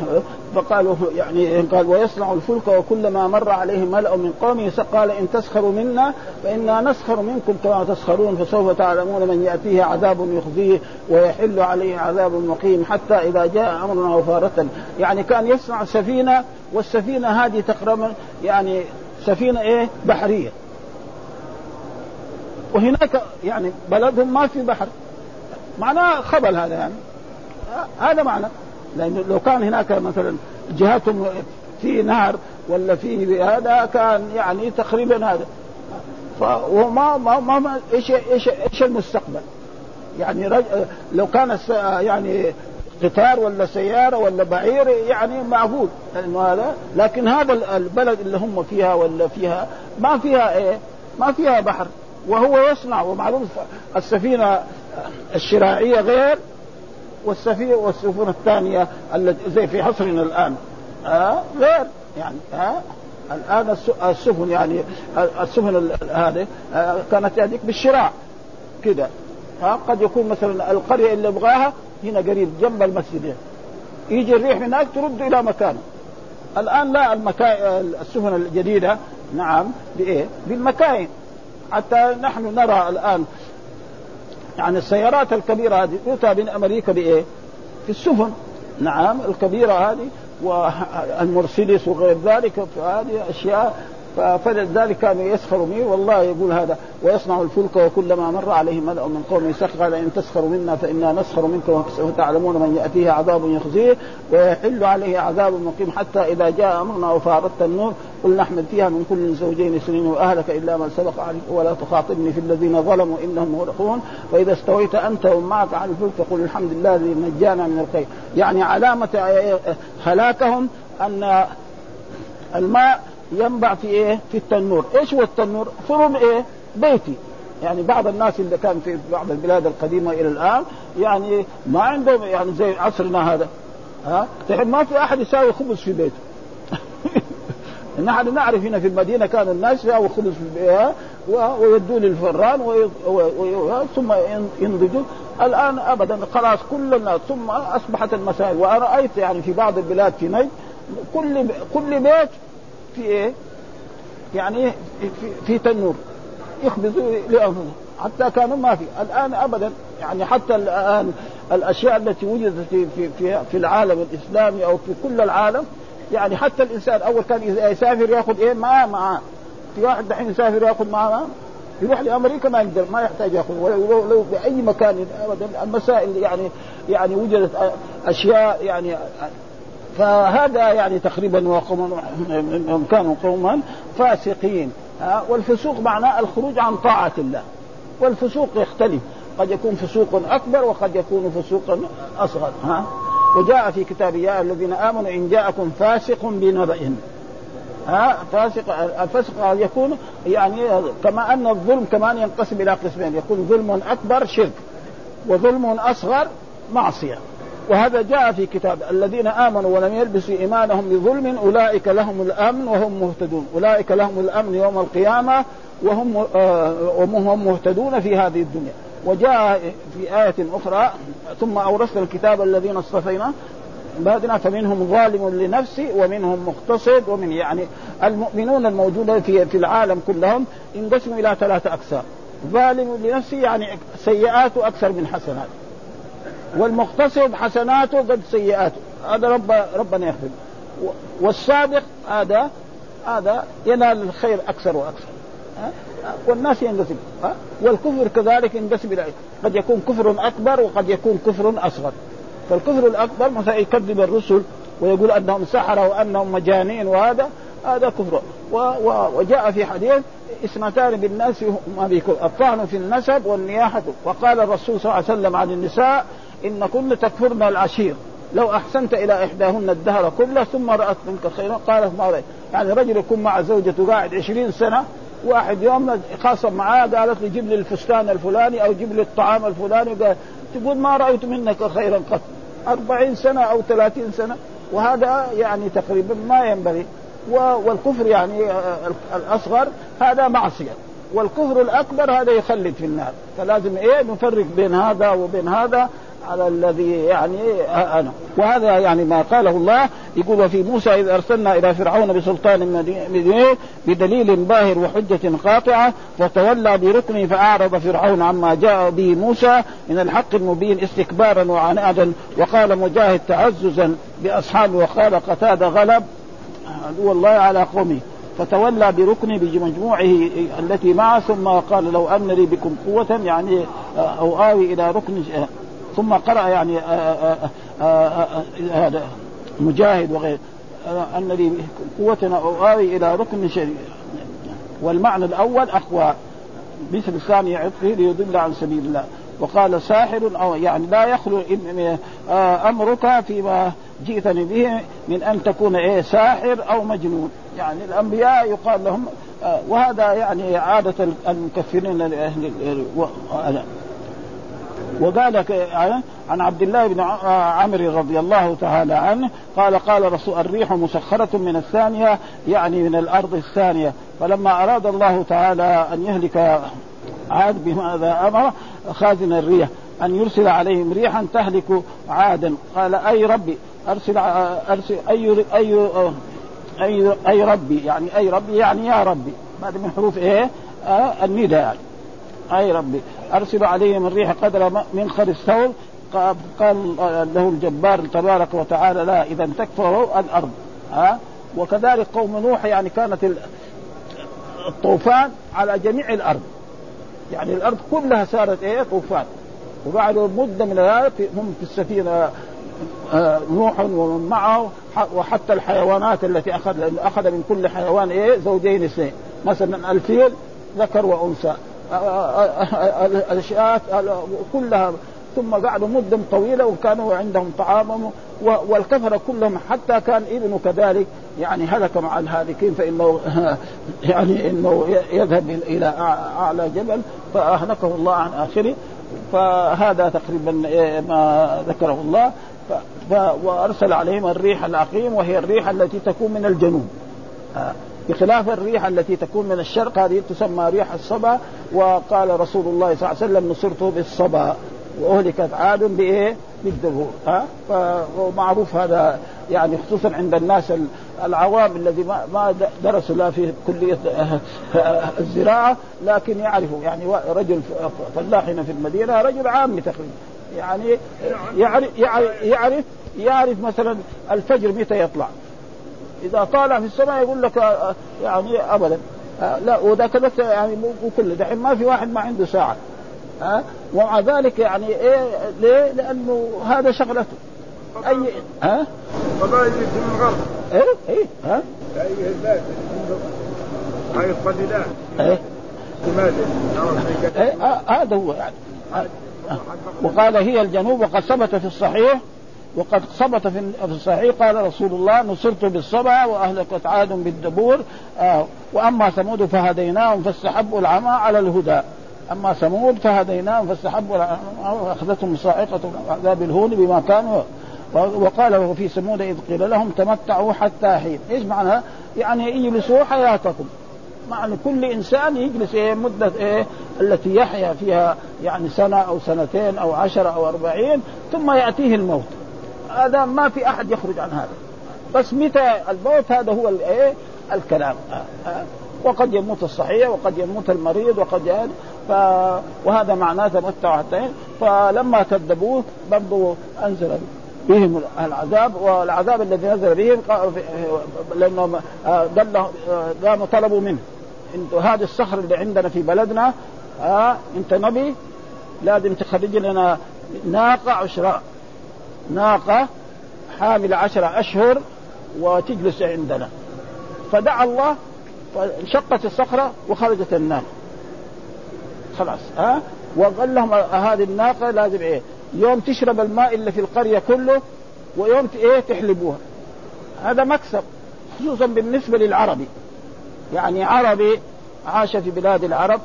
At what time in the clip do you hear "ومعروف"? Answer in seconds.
448.18-448.76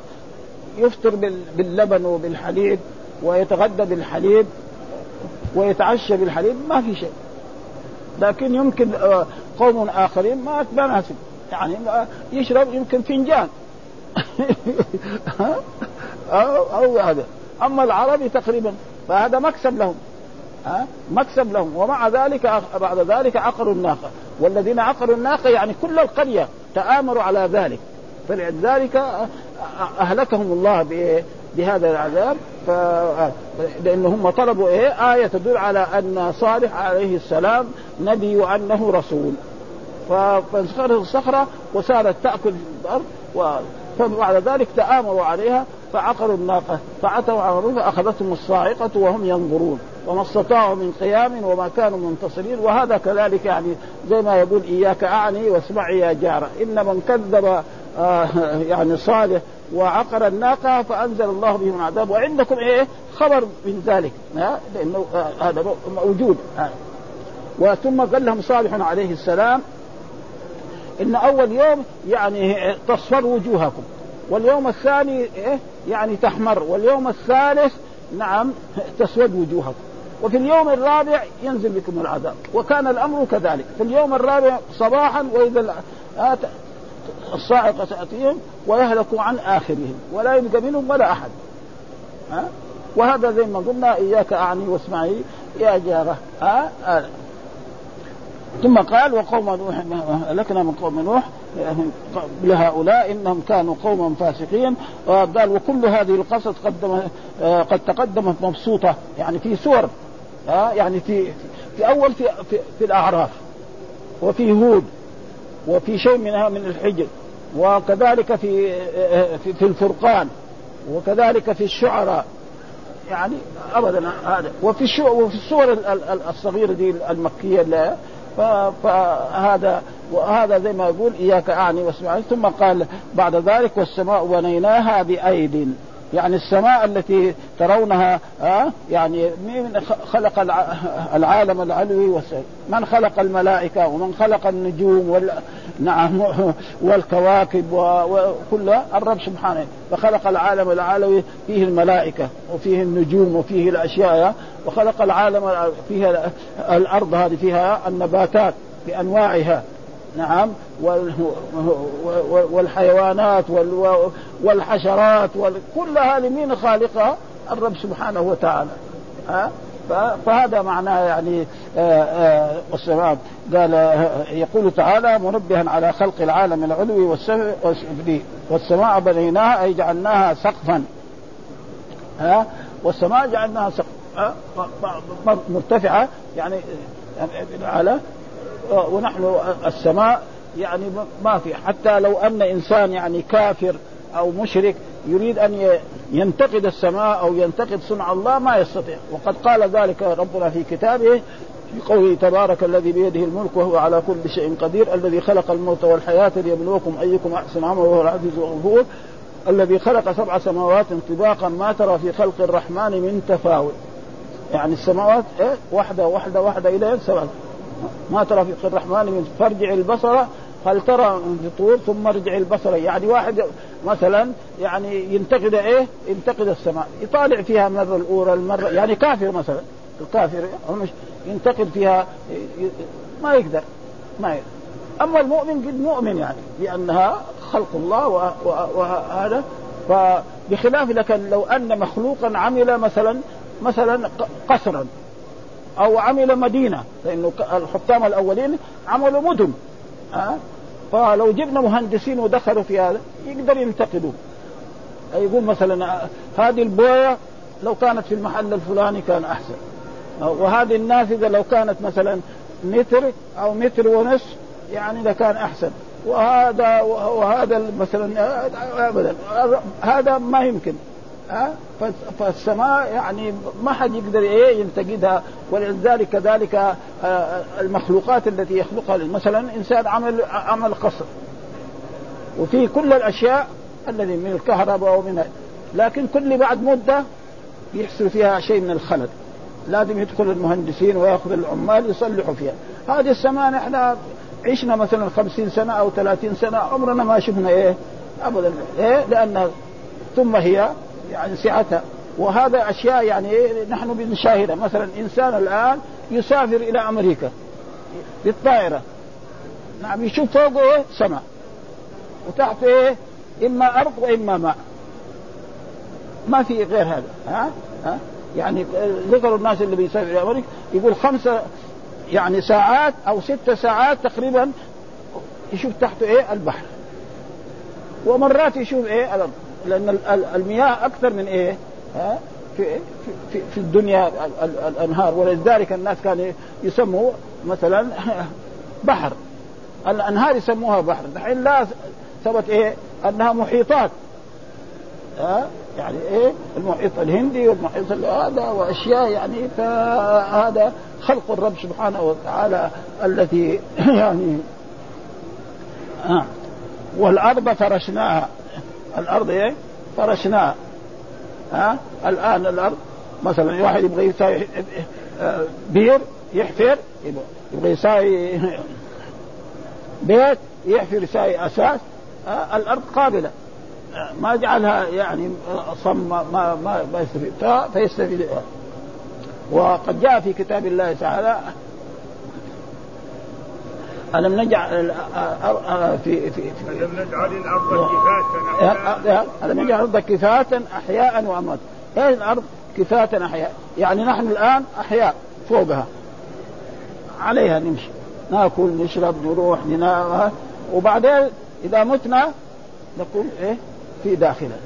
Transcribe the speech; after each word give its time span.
يفطر 0.78 1.14
باللبن 1.56 2.04
وبالحليب 2.04 2.78
ويتغدى 3.22 3.84
بالحليب 3.84 4.46
ويتعشى 5.54 6.16
بالحليب 6.16 6.56
ما 6.68 6.80
في 6.80 6.94
شيء. 6.94 7.12
لكن 8.20 8.54
يمكن 8.54 8.94
آه، 8.94 9.26
قوم 9.58 9.88
آخرين 9.88 10.44
ما 10.44 10.66
ناسب 10.86 11.14
يعني 11.52 11.76
يشرب 12.32 12.74
يمكن 12.74 13.02
فنجان. 13.02 13.48
أو, 16.30 16.62
أو 16.62 16.98
هذا. 16.98 17.24
أما 17.62 17.84
العربي 17.84 18.28
تقريبا 18.28 18.74
فهذا 19.08 19.38
مكسب 19.38 19.78
لهم. 19.78 19.94
ها؟ 20.66 20.86
مكسب 21.10 21.52
لهم. 21.52 21.76
ومع 21.76 22.08
ذلك 22.08 22.62
بعد 22.80 22.98
ذلك 22.98 23.36
عقروا 23.36 23.74
الناقة. 23.74 24.10
والذين 24.40 24.78
عقروا 24.78 25.16
الناقة 25.16 25.50
يعني 25.50 25.74
كل 25.82 25.98
القرية 25.98 26.48
تآمروا 26.74 27.22
على 27.22 27.48
ذلك. 27.52 27.78
فلذلك 28.28 29.04
أهلكهم 30.00 30.52
الله 30.52 30.82
بهذا 31.56 31.90
العذاب 31.90 32.36
ف... 32.66 32.70
لأن 33.84 34.06
هم 34.06 34.30
طلبوا 34.30 34.68
إيه؟ 34.68 35.14
آية 35.14 35.26
تدل 35.26 35.56
على 35.56 35.86
أن 35.98 36.32
صالح 36.40 36.76
عليه 36.76 37.16
السلام 37.16 37.66
نبي 38.00 38.36
وأنه 38.36 38.90
رسول. 38.90 39.32
فانصرت 40.52 40.90
الصخرة 40.90 41.46
وصارت 41.74 42.16
تأكل 42.22 42.52
الأرض 42.84 43.04
و... 43.34 43.50
فبعد 43.98 44.48
ذلك 44.48 44.68
تآمروا 44.76 45.22
عليها 45.22 45.64
فعقروا 45.92 46.36
الناقة 46.36 46.78
فعتوا 47.02 47.40
على 47.40 47.74
فأخذتهم 47.74 48.32
الصاعقة 48.32 48.90
وهم 48.94 49.24
ينظرون. 49.24 49.78
وما 50.06 50.22
استطاعوا 50.22 50.74
من 50.74 50.92
قيام 51.00 51.44
وما 51.44 51.70
كانوا 51.76 51.98
منتصرين 51.98 52.58
وهذا 52.58 52.96
كذلك 52.96 53.44
يعني 53.44 53.74
زي 54.08 54.22
ما 54.22 54.36
يقول 54.36 54.62
إياك 54.62 55.04
أعني 55.04 55.50
واسمعي 55.50 55.98
يا 55.98 56.12
جارة. 56.12 56.48
إن 56.62 56.86
من 56.86 57.02
كذب 57.08 57.62
آه 57.98 58.28
يعني 58.68 58.96
صالح 58.96 59.40
وعقر 59.74 60.26
الناقة 60.26 60.82
فأنزل 60.82 61.24
الله 61.24 61.56
بهم 61.56 61.76
العذاب 61.76 62.10
وعندكم 62.10 62.58
إيه؟ 62.58 62.86
خبر 63.14 63.40
من 63.40 63.82
ذلك. 63.86 64.12
لأنه 64.74 65.06
آه 65.14 65.30
هذا 65.40 65.74
موجود. 66.04 66.36
آه. 66.58 66.70
وثم 67.58 68.00
قال 68.00 68.24
لهم 68.24 68.42
صالح 68.42 68.88
عليه 68.88 69.12
السلام 69.12 69.60
إن 71.00 71.14
أول 71.14 71.52
يوم 71.52 71.84
يعني 72.08 72.74
تصفر 72.88 73.26
وجوهكم. 73.26 73.82
واليوم 74.30 74.68
الثاني 74.68 75.22
إيه؟ 75.36 75.58
يعني 75.88 76.16
تحمر. 76.16 76.62
واليوم 76.62 77.08
الثالث 77.08 77.74
نعم 78.18 78.52
تسود 78.98 79.34
وجوهكم. 79.34 79.74
وفي 80.22 80.36
اليوم 80.36 80.68
الرابع 80.68 81.22
ينزل 81.42 81.68
بكم 81.68 82.00
العذاب. 82.00 82.34
وكان 82.54 82.86
الأمر 82.86 83.24
كذلك. 83.30 83.64
في 83.78 83.82
اليوم 83.82 84.14
الرابع 84.14 84.58
صباحا 84.78 85.26
وإذا 85.32 85.74
الصاعقه 87.34 87.84
تاتيهم 87.84 88.36
ويهلكوا 88.66 89.20
عن 89.20 89.38
آخرهم 89.38 89.94
ولا 90.12 90.34
يبقى 90.34 90.62
منهم 90.62 90.90
ولا 90.90 91.12
أحد. 91.12 91.30
ها؟ 92.32 92.44
وهذا 92.96 93.30
زي 93.30 93.44
ما 93.44 93.58
قلنا 93.58 93.96
إياك 93.96 94.32
أعني 94.32 94.68
واسمعي 94.68 95.16
يا 95.60 95.78
جارة. 95.78 96.16
ها؟ 96.42 96.70
ثم 98.62 98.78
قال 98.78 99.14
وقوم 99.14 99.50
نوح 99.50 99.82
أهلكنا 100.28 100.62
من 100.62 100.72
قوم 100.72 101.00
نوح 101.00 101.22
لهؤلاء 102.42 103.12
إنهم 103.12 103.42
كانوا 103.48 103.74
قوما 103.84 104.14
فاسقين. 104.14 104.74
وقال 105.06 105.50
وكل 105.50 105.86
هذه 105.86 106.14
القصص 106.14 106.54
قدم 106.64 107.00
قد 107.42 107.80
تقدمت 107.86 108.34
مبسوطة 108.42 108.94
يعني 109.18 109.38
في 109.38 109.56
سور. 109.56 109.88
يعني 110.48 111.00
في 111.00 111.32
في 111.76 111.88
أول 111.88 112.12
في, 112.12 112.24
في, 112.50 112.58
في 112.78 112.84
الأعراف 112.84 113.30
وفي 114.22 114.52
هود. 114.52 114.84
وفي 115.70 115.98
شيء 115.98 116.18
منها 116.18 116.48
من 116.48 116.56
الحجر 116.66 117.06
وكذلك 117.56 118.34
في 118.34 118.72
في, 119.38 119.62
الفرقان 119.62 120.28
وكذلك 120.92 121.52
في 121.52 121.64
الشعراء 121.64 122.24
يعني 123.10 123.36
ابدا 123.74 124.08
هذا. 124.26 124.52
وفي 124.62 125.02
وفي 125.02 125.34
السور 125.34 125.78
الصغيرة 126.28 126.72
دي 126.72 126.94
المكية 127.10 127.60
اللي 127.60 127.96
فهذا 128.82 129.82
وهذا 130.12 130.58
زي 130.58 130.72
ما 130.72 130.84
يقول 130.88 131.12
إياك 131.20 131.50
أعني 131.50 131.82
واسمعني 131.82 132.22
ثم 132.30 132.46
قال 132.46 132.86
بعد 133.14 133.34
ذلك 133.36 133.76
والسماء 133.76 134.26
بنيناها 134.26 135.02
بايد. 135.02 135.74
يعني 136.14 136.36
السماء 136.36 136.84
التي 136.84 137.34
ترونها 137.58 138.20
آه 138.42 138.72
يعني 138.90 139.30
من 139.46 139.80
خلق 140.12 140.38
العالم 141.14 141.60
العلوي 141.60 142.22
من 142.68 142.86
خلق 142.86 143.20
الملائكة 143.20 143.86
ومن 143.86 144.14
خلق 144.14 144.46
النجوم 144.46 145.10
وال 145.10 145.30
نعم 145.80 146.22
والكواكب 146.82 147.72
وكل 147.72 148.70
الرب 148.94 149.20
سبحانه 149.20 149.66
فخلق 149.90 150.26
العالم 150.26 150.70
العلوي 150.70 151.22
فيه 151.46 151.64
الملائكة 151.64 152.28
وفيه 152.54 152.82
النجوم 152.82 153.36
وفيه 153.36 153.70
الأشياء 153.70 154.34
وخلق 154.66 155.02
العالم 155.02 155.50
فيها 155.88 156.30
الأرض 156.70 157.14
هذه 157.14 157.36
فيها 157.36 157.80
النباتات 157.88 158.54
بأنواعها. 158.86 159.62
نعم 160.16 160.50
والحيوانات 162.52 163.44
والحشرات 164.42 165.30
كل 165.76 165.98
هذه 165.98 166.28
مين 166.28 166.56
خالقها؟ 166.56 167.16
الرب 167.50 167.76
سبحانه 167.76 168.20
وتعالى. 168.20 168.70
ها؟ 169.28 169.50
فهذا 170.26 170.62
معناه 170.62 171.00
يعني 171.00 171.46
والسماء 172.70 173.18
قال 173.54 173.72
يقول 174.30 174.70
تعالى 174.70 175.18
منبها 175.18 175.70
على 175.70 175.92
خلق 175.92 176.14
العالم 176.20 176.64
العلوي 176.64 177.04
والسفلي 177.04 178.22
والسماء 178.50 179.00
بنيناها 179.00 179.62
أي 179.62 179.74
جعلناها 179.74 180.34
سقفا. 180.34 180.84
ها؟ 182.20 182.46
والسماء 182.82 183.26
جعلناها 183.26 183.70
سقفا. 183.70 184.34
مرتفعة 185.48 186.08
يعني 186.36 186.56
على 187.62 187.98
ونحن 188.70 189.34
السماء 189.66 190.22
يعني 190.58 190.84
ما 191.24 191.38
في. 191.38 191.54
حتى 191.54 192.00
لو 192.00 192.18
أن 192.18 192.42
إنسان 192.42 192.92
يعني 192.92 193.22
كافر 193.22 193.74
أو 194.16 194.30
مشرك 194.30 194.76
يريد 195.08 195.38
أن 195.38 195.78
ينتقد 196.12 196.66
السماء 196.66 197.20
أو 197.20 197.34
ينتقد 197.34 197.80
صنع 197.88 198.12
الله 198.12 198.38
ما 198.38 198.56
يستطيع. 198.56 198.96
وقد 199.12 199.36
قال 199.36 199.62
ذلك 199.62 200.02
ربنا 200.02 200.50
في 200.50 200.62
كتابه 200.70 201.20
في 201.72 201.92
قوله 201.94 202.14
تبارك 202.14 202.64
الذي 202.64 202.92
بيده 202.92 203.20
الملك 203.20 203.56
وهو 203.56 203.76
على 203.76 204.02
كل 204.06 204.30
شيء 204.30 204.56
قدير 204.60 204.94
الذي 204.94 205.20
خلق 205.20 205.50
الموت 205.50 205.84
والحياة 205.84 206.32
ليبلوكم 206.36 206.96
أيكم 207.00 207.32
أحسن 207.32 207.64
عملا 207.64 207.80
وهو 207.80 208.02
العزيز 208.02 208.32
الغفور 208.38 208.84
الذي 209.48 209.78
خلق 209.78 210.12
سبع 210.12 210.38
سماوات 210.38 210.86
طباقا 211.08 211.48
ما 211.48 211.72
ترى 211.72 211.98
في 211.98 212.12
خلق 212.12 212.34
الرحمن 212.40 212.90
من 212.90 213.22
تفاوت. 213.28 213.72
يعني 214.52 214.72
السماوات 214.72 215.24
إيه؟ 215.40 215.54
واحدة 215.72 216.06
واحدة 216.06 216.40
واحدة 216.40 216.68
إلى 216.68 216.98
سبعة. 217.06 217.28
ما 218.10 218.24
ترى 218.24 218.46
في 218.60 218.66
الرحمن 218.66 219.06
من 219.06 219.34
فارجع 219.38 219.72
البصر 219.72 220.24
هل 220.66 220.80
ترى 220.80 221.16
من 221.16 221.50
فطور 221.56 221.76
ثم 221.76 222.06
ارجع 222.06 222.36
البصر. 222.36 222.76
يعني 222.76 223.06
واحد 223.06 223.42
مثلا 223.86 224.30
يعني 224.60 225.14
ينتقد 225.14 225.54
إيه؟ 225.54 225.86
ينتقد 226.08 226.48
السماء. 226.48 226.88
يطالع 227.00 227.42
فيها 227.42 227.68
مرة 227.68 227.96
الأولى 227.96 228.34
المرة. 228.34 228.68
يعني 228.68 228.94
كافر 228.94 229.32
مثلا. 229.32 229.60
الكافر 230.00 230.44
ينتقد 231.26 231.68
فيها 231.74 232.06
ما 233.22 233.34
يقدر 233.34 233.62
ما 234.20 234.28
يقدر. 234.28 234.44
أما 235.00 235.20
المؤمن 235.20 235.66
قد 235.68 235.80
مؤمن 235.80 236.16
يعني 236.16 236.38
لأنها 236.60 237.22
خلق 237.52 237.68
الله 237.74 238.08
وهذا 238.74 239.44
فبخلاف 239.88 240.90
لكن 240.90 241.30
لو 241.30 241.44
أن 241.44 241.78
مخلوقا 241.78 242.38
عمل 242.38 242.78
مثلا 242.78 243.20
مثلا 243.62 244.10
قصرا. 244.48 244.86
أو 245.78 245.98
عمل 245.98 246.36
مدينة 246.36 246.84
لأنه 247.04 247.32
الحكام 247.52 248.04
الأولين 248.04 248.58
عملوا 248.88 249.20
مدن. 249.20 249.52
أه؟ 250.14 250.34
فلو 250.92 251.32
جبنا 251.32 251.60
مهندسين 251.60 252.20
ودخلوا 252.20 252.62
في 252.62 252.80
هذا 252.80 253.00
يقدر 253.26 253.56
ينتقدوا. 253.56 254.12
يقول 255.14 255.44
مثلا 255.44 256.08
هذه 256.38 256.62
البوية 256.62 257.16
لو 257.62 257.74
كانت 257.74 258.06
في 258.06 258.14
المحل 258.14 258.52
الفلاني 258.52 259.02
كان 259.02 259.24
أحسن. 259.24 259.54
وهذه 260.20 260.76
النافذة 260.76 261.28
لو 261.28 261.44
كانت 261.44 261.82
مثلا 261.82 262.20
متر 262.64 263.12
أو 263.38 263.54
متر 263.54 263.88
ونصف 263.88 264.36
يعني 264.72 265.02
لكان 265.02 265.36
أحسن. 265.36 265.70
وهذا 266.06 266.80
وهذا 266.80 267.72
مثلا 267.80 268.38
ابدا 268.88 269.14
هذا 269.80 270.18
ما 270.18 270.40
يمكن. 270.40 270.74
فالسماء 272.18 272.92
يعني 272.92 273.34
ما 273.62 273.72
حد 273.72 273.94
يقدر 273.94 274.18
إيه 274.18 274.60
ينتقدها 274.60 275.22
ولذلك 275.50 276.08
كذلك 276.08 276.74
المخلوقات 277.60 278.28
التي 278.28 278.58
يخلقها 278.58 278.96
مثلا 278.96 279.54
إنسان 279.56 279.86
عمل 279.86 280.24
عمل 280.30 280.74
قصر 280.74 281.04
وفي 282.38 282.68
كل 282.68 282.92
الأشياء 282.92 283.48
الذي 283.88 284.16
من 284.16 284.32
الكهرباء 284.32 284.98
ومن 284.98 285.24
لكن 285.74 286.06
كل 286.06 286.38
بعد 286.38 286.62
مدة 286.62 287.04
يحصل 287.74 288.10
فيها 288.10 288.40
شيء 288.40 288.60
من 288.60 288.70
الخلل. 288.70 289.08
لازم 289.68 289.98
يدخل 289.98 290.24
المهندسين 290.30 290.96
ويأخذ 290.96 291.32
العمال 291.32 291.90
يصلحوا 291.90 292.34
فيها. 292.34 292.52
هذه 292.88 293.10
السماء 293.10 293.54
إحنا 293.54 293.96
عشنا 294.46 294.76
مثلا 294.76 295.08
خمسين 295.16 295.50
سنة 295.50 295.72
أو 295.72 295.90
ثلاثين 295.90 296.34
سنة 296.34 296.58
عمرنا 296.58 297.04
ما 297.04 297.20
شفنا 297.20 297.48
إيه 297.48 297.74
أبدا 298.22 298.52
إيه 298.78 299.04
لأن 299.06 299.50
ثم 300.16 300.36
هي 300.36 300.68
يعني 301.12 301.36
سعتها 301.36 301.82
وهذا 302.18 302.70
أشياء 302.70 303.04
يعني 303.04 303.30
إيه 303.30 303.64
نحن 303.68 303.94
بنشاهدها. 303.94 304.56
مثلا 304.56 304.88
إنسان 304.98 305.34
الآن 305.34 305.78
يسافر 306.10 306.56
إلى 306.56 306.78
أمريكا 306.78 307.30
بالطائرة 308.24 308.82
نعم 309.82 310.04
يشوف 310.04 310.30
فوقه 310.30 310.60
إيه؟ 310.74 310.84
سماء 310.98 311.22
وتحته 312.28 312.66
إيه؟ 312.66 312.96
إما 313.46 313.80
أرض 313.80 313.92
وإما 313.98 314.36
ماء. 314.36 314.56
ما 316.28 316.42
في 316.42 316.64
غير 316.64 316.82
هذا. 316.82 317.02
ها؟ 317.28 317.50
ها؟ 317.84 317.98
يعني 318.36 318.66
ذكروا 319.10 319.36
الناس 319.36 319.62
اللي 319.62 319.76
بيسافر 319.76 320.10
إلى 320.10 320.22
أمريكا 320.22 320.46
يقول 320.74 320.96
خمسه 320.96 321.42
يعني 322.12 322.40
ساعات 322.40 322.94
أو 323.08 323.20
ست 323.20 323.50
ساعات 323.50 323.98
تقريبا 324.04 324.50
يشوف 325.52 325.72
تحته 325.80 326.06
إيه؟ 326.06 326.32
البحر. 326.32 326.64
ومرات 328.06 328.56
يشوف 328.56 328.86
إيه؟ 328.86 329.14
الأرض. 329.14 329.30
لأن 329.66 329.98
المياه 330.34 330.86
أكثر 330.86 331.12
من 331.12 331.26
إيه؟ 331.26 331.56
ها؟ 331.96 332.18
في 332.56 332.64
في 333.32 333.40
في 333.54 333.58
الدنيا 333.58 334.10
الأنهار. 334.68 335.14
ولذلك 335.14 335.72
الناس 335.72 335.96
كانوا 336.04 336.32
يسموا 336.62 337.10
مثلا 337.46 337.86
بحر. 338.84 339.12
الأنهار 339.88 340.36
يسموها 340.36 340.80
بحر. 340.80 341.04
دحين 341.14 341.44
لا 341.44 341.66
ثبت 342.24 342.48
إيه؟ 342.48 342.74
أنها 343.08 343.32
محيطات. 343.32 343.90
ها؟ 345.18 345.46
يعني 345.78 345.98
إيه؟ 346.10 346.32
المحيط 346.56 346.98
الهندي 346.98 347.48
والمحيط 347.48 347.92
هذا 347.92 348.48
وأشياء 348.50 349.10
يعني. 349.10 349.48
فهذا 349.56 350.72
خلق 351.00 351.30
الرب 351.30 351.54
سبحانه 351.62 352.02
وتعالى 352.02 352.70
التي 353.04 353.60
يعني 354.00 354.38
آه. 356.04 356.24
والأرض 356.98 357.48
فرشناها. 357.48 358.28
الأرض 358.98 359.30
إيه؟ 359.30 359.54
فرشناها. 359.96 360.54
ها؟ 361.52 361.78
آه 362.04 362.08
الآن 362.08 362.46
الأرض 362.46 362.76
مثلا 363.22 363.62
واحد 363.62 363.84
يبغى 363.84 364.04
يساوي 364.04 364.46
بير 365.70 366.00
يحفر 366.34 366.76
يبغى 367.52 367.70
يساوي 367.70 368.40
بيت 370.02 370.38
يحفر 370.66 371.02
يساوي 371.02 371.46
أساس 371.46 371.80
آه 372.28 372.56
الأرض 372.56 372.82
قابلة. 372.94 373.30
ما 374.20 374.36
جعلها 374.36 374.88
يعني 374.88 375.30
صم 375.84 376.08
ما 376.08 376.54
ما 376.64 376.84
ما 376.92 377.00
يستفيد. 377.00 377.32
فيستفيد. 377.72 378.26
وقد 379.52 380.00
جاء 380.00 380.20
في 380.20 380.32
كتاب 380.32 380.66
الله 380.66 380.92
تعالى 380.92 381.38
ألم 384.14 384.40
نجعل 384.40 384.94
في 386.04 386.30
في, 386.30 386.30
في 386.30 386.70
ألم 386.70 386.90
نجعل 386.92 387.32
الأرض 387.32 387.88
كفاتا 388.60 389.26
ألم 389.44 389.60
نجعل 389.60 389.84
الأرض 389.84 389.96
كفاتا 389.96 390.62
أحياء 390.76 391.24
وأموات. 391.24 391.58
إيه 391.96 392.08
الأرض 392.08 392.42
كفاتا 392.76 393.24
أحياء. 393.24 393.54
يعني 393.78 394.04
نحن 394.04 394.26
الآن 394.26 394.64
أحياء 394.80 395.14
فوقها. 395.48 395.86
عليها 397.20 397.58
نمشي. 397.58 397.88
نأكل 398.30 398.62
نشرب 398.62 399.26
نروح 399.26 399.66
ننام. 399.66 400.30
وبعدين 400.72 401.28
إذا 401.64 401.84
متنا 401.84 402.28
نقول 402.98 403.26
إيه؟ 403.42 403.56
في 404.02 404.16
داخلها. 404.16 404.58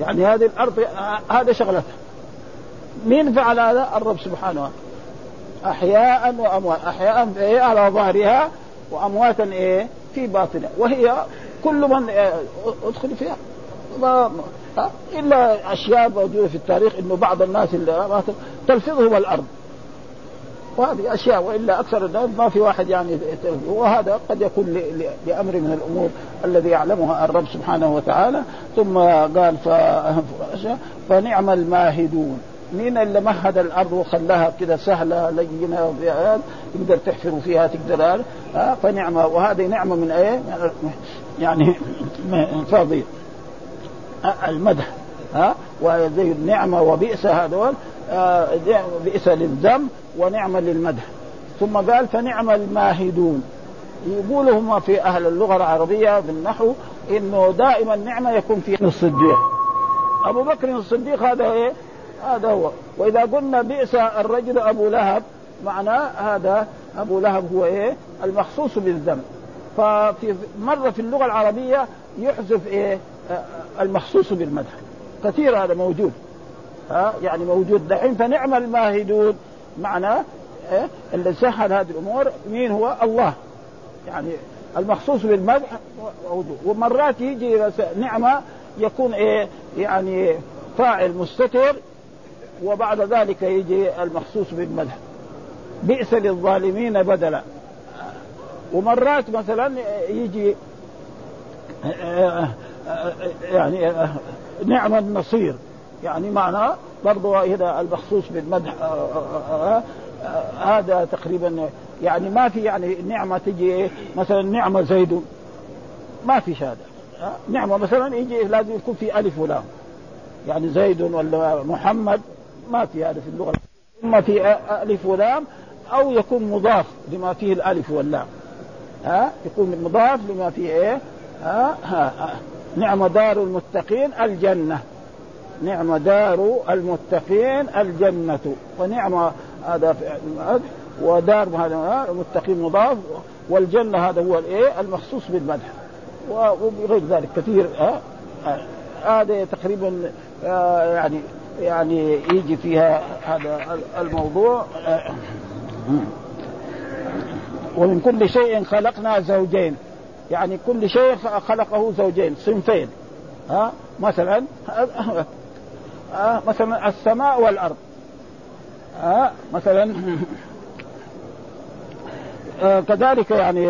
يعني 0.00 0.26
هذه 0.26 0.44
الأرض 0.44 0.84
هذا 1.30 1.52
شغلتها. 1.52 1.94
مين 3.06 3.32
فعل 3.32 3.60
هذا؟ 3.60 3.88
الرب 3.96 4.18
سبحانه 4.18 4.60
وتعالى. 4.60 4.85
أحياء 5.70 6.34
وأموات. 6.38 6.84
أحياء 6.84 7.28
إيه؟ 7.38 7.60
على 7.60 7.90
ظهرها 7.94 8.50
وأمواتا 8.90 9.44
إيه؟ 9.44 9.88
في 10.14 10.26
باطنها. 10.26 10.70
وهي 10.78 11.14
كل 11.64 11.88
من 11.88 12.10
آه، 12.10 12.32
أدخل 12.84 13.16
فيها. 13.16 13.36
ما 14.00 14.30
إلا 15.18 15.72
أشياء 15.72 16.08
موجودة 16.08 16.48
في 16.48 16.54
التاريخ 16.54 16.92
إنه 16.98 17.16
بعض 17.16 17.42
الناس 17.42 17.68
اللي 17.74 18.22
تلفظهم 18.68 19.16
الأرض. 19.16 19.44
وهذه 20.76 21.14
أشياء 21.14 21.42
وإلا 21.42 21.80
أكثر 21.80 22.06
الناس 22.06 22.30
ما 22.38 22.48
في 22.48 22.60
واحد 22.60 22.88
يعني 22.88 23.18
وهذا 23.68 24.20
قد 24.30 24.42
يكون 24.42 24.80
لأمر 25.26 25.52
من 25.52 25.80
الأمور 25.82 26.08
الذي 26.44 26.68
يعلمها 26.68 27.24
الرب 27.24 27.46
سبحانه 27.52 27.94
وتعالى. 27.94 28.42
ثم 28.76 28.98
قال. 29.38 29.56
فنعم 31.08 31.50
الماهدون. 31.50 32.40
مين 32.72 32.98
اللي 32.98 33.20
مهد 33.20 33.58
الأرض 33.58 33.92
وخلاها 33.92 34.52
كده 34.60 34.76
سهلة 34.76 35.30
لينة 35.30 35.94
تقدر 36.74 36.96
تحفر 36.96 37.40
فيها 37.44 37.66
تقدر 37.66 38.20
ها 38.54 38.76
فنعمة. 38.82 39.26
وهذه 39.26 39.66
نعمة 39.66 39.96
من 39.96 40.10
إيه؟ 40.10 40.42
يعني 41.40 41.74
فاضي 42.70 43.04
المدح. 44.48 44.88
ها 45.34 45.54
وزي 45.82 46.32
النعمه 46.32 46.82
وبئس 46.82 47.26
هذول. 47.26 47.72
آه 48.10 48.48
بئس 49.04 49.28
للذم 49.28 49.88
ونعمة 50.18 50.60
للمدح. 50.60 51.02
ثم 51.60 51.76
قال 51.76 52.08
فنعم 52.08 52.50
الماهدون. 52.50 53.42
يقولوا 54.06 54.58
هم 54.58 54.80
في 54.80 55.02
أهل 55.02 55.26
اللغة 55.26 55.56
العربية 55.56 56.20
بالنحو 56.20 56.72
إنه 57.10 57.54
دائما 57.58 57.96
نعمة 57.96 58.30
يكون 58.30 58.60
في 58.60 58.84
الصديق. 58.84 59.38
أبو 60.24 60.42
بكر 60.42 60.68
الصديق 60.76 61.22
هذا 61.22 61.52
إيه؟ 61.52 61.72
هذا 62.24 62.48
هو 62.48 62.70
وإذا 62.98 63.20
قلنا 63.20 63.62
بئس 63.62 63.94
الرجل 63.94 64.58
أبو 64.58 64.88
لهب 64.88 65.22
معناه 65.64 66.08
هذا 66.08 66.68
أبو 66.98 67.20
لهب 67.20 67.54
هو 67.54 67.64
إيه؟ 67.64 67.96
المخصوص 68.24 68.78
بالذنب 68.78 69.22
ففي 69.76 70.34
مرة 70.60 70.90
في 70.90 70.98
اللغة 70.98 71.24
العربية 71.24 71.86
يحذف 72.18 72.66
إيه؟ 72.66 72.98
المخصوص 73.80 74.32
بالمدح 74.32 74.70
كثير 75.24 75.64
هذا 75.64 75.74
موجود 75.74 76.12
ها 76.90 77.14
يعني 77.22 77.44
موجود 77.44 77.88
دحين 77.88 78.14
فنعم 78.14 78.54
الماهدون 78.54 79.36
معناه 79.80 80.24
إيه؟ 80.72 80.88
اللي 81.14 81.34
سهل 81.34 81.72
هذه 81.72 81.90
الأمور 81.90 82.32
مين 82.50 82.70
هو؟ 82.70 82.96
الله 83.02 83.34
يعني 84.06 84.30
المخصوص 84.76 85.22
بالمدح 85.22 85.68
موجود 86.30 86.58
ومرات 86.64 87.20
يجي 87.20 87.62
نعمة 87.98 88.40
يكون 88.78 89.14
إيه؟ 89.14 89.48
يعني 89.78 90.36
فاعل 90.78 91.12
مستتر 91.12 91.76
وبعد 92.64 93.00
ذلك 93.00 93.42
يجي 93.42 94.02
المخصوص 94.02 94.46
بالمدح. 94.52 94.96
بئس 95.82 96.14
للظالمين 96.14 97.02
بدلا. 97.02 97.42
ومرات 98.72 99.30
مثلا 99.30 99.72
يجي 100.08 100.56
يعني 103.52 103.92
نعم 104.66 104.94
النصير. 104.94 105.54
يعني 106.04 106.30
معنى 106.30 106.74
برضو 107.04 107.34
هذا 107.34 107.80
المخصوص 107.80 108.24
بالمدح 108.30 108.74
هذا 110.60 111.08
تقريبا 111.12 111.68
يعني 112.02 112.30
ما 112.30 112.48
في 112.48 112.62
يعني 112.62 112.94
نعمة 112.94 113.38
تجي 113.38 113.90
مثلا 114.16 114.42
نعمة 114.42 114.82
زيد. 114.82 115.22
ما 116.26 116.40
في 116.40 116.54
هذا 116.54 116.76
نعمة 117.48 117.76
مثلا 117.76 118.16
يجي 118.16 118.42
لازم 118.42 118.74
يكون 118.74 118.94
في 118.94 119.18
ألف 119.18 119.38
ولام. 119.38 119.64
يعني 120.48 120.68
زيد 120.68 121.00
ولا 121.00 121.62
محمد 121.62 122.20
ما 122.70 122.84
في 122.84 123.04
هذا 123.04 123.20
في 123.20 123.28
اللغة 123.28 123.52
إما 124.04 124.20
في 124.20 124.56
ألف 124.82 125.06
ولام 125.06 125.44
أو 125.92 126.10
يكون 126.10 126.42
مضاف 126.42 126.86
لما 127.12 127.32
فيه 127.32 127.52
الألف 127.52 127.90
واللام. 127.90 128.26
ها؟ 129.04 129.32
يكون 129.46 129.80
مضاف 129.84 130.20
لما 130.28 130.50
فيه 130.50 130.70
إيه؟ 130.70 130.98
ها, 131.42 131.76
ها, 131.84 132.12
ها. 132.18 132.34
نعم 132.76 133.06
دار 133.06 133.42
المتقين 133.42 134.10
الجنة. 134.20 134.80
نعم 135.62 135.96
دار 135.96 136.60
المتقين 136.70 137.68
الجنة. 137.76 138.56
ونعم 138.78 139.30
هذا 139.66 139.96
ودار 141.02 141.48
هذا 141.48 142.06
المتقين 142.08 142.62
مضاف. 142.62 142.98
والجنة 143.48 143.98
هذا 143.98 144.22
هو 144.22 144.38
الإيه؟ 144.38 144.80
المخصوص 144.80 145.22
بالمدح. 145.28 145.66
وغير 146.30 147.02
ذلك 147.10 147.28
كثير 147.36 147.68
هذا 149.04 149.44
تقريبا 149.44 150.12
يعني 150.94 151.20
يعني 151.60 152.20
يجي 152.32 152.56
فيها 152.56 153.02
هذا 153.22 153.78
الموضوع 153.98 154.66
ومن 157.76 158.00
كل 158.00 158.28
شيء 158.28 158.64
خلقنا 158.64 159.20
زوجين. 159.20 159.76
يعني 160.30 160.58
كل 160.66 160.90
شيء 160.90 161.16
خلقه 161.48 161.92
زوجين 161.92 162.36
صنفين. 162.38 162.88
ها 163.50 163.72
مثلا 164.00 164.44
مثلا 166.46 166.88
السماء 166.88 167.42
والأرض. 167.42 167.76
ها 169.02 169.32
مثلا 169.54 169.94
كذلك 172.60 173.30
يعني 173.30 173.68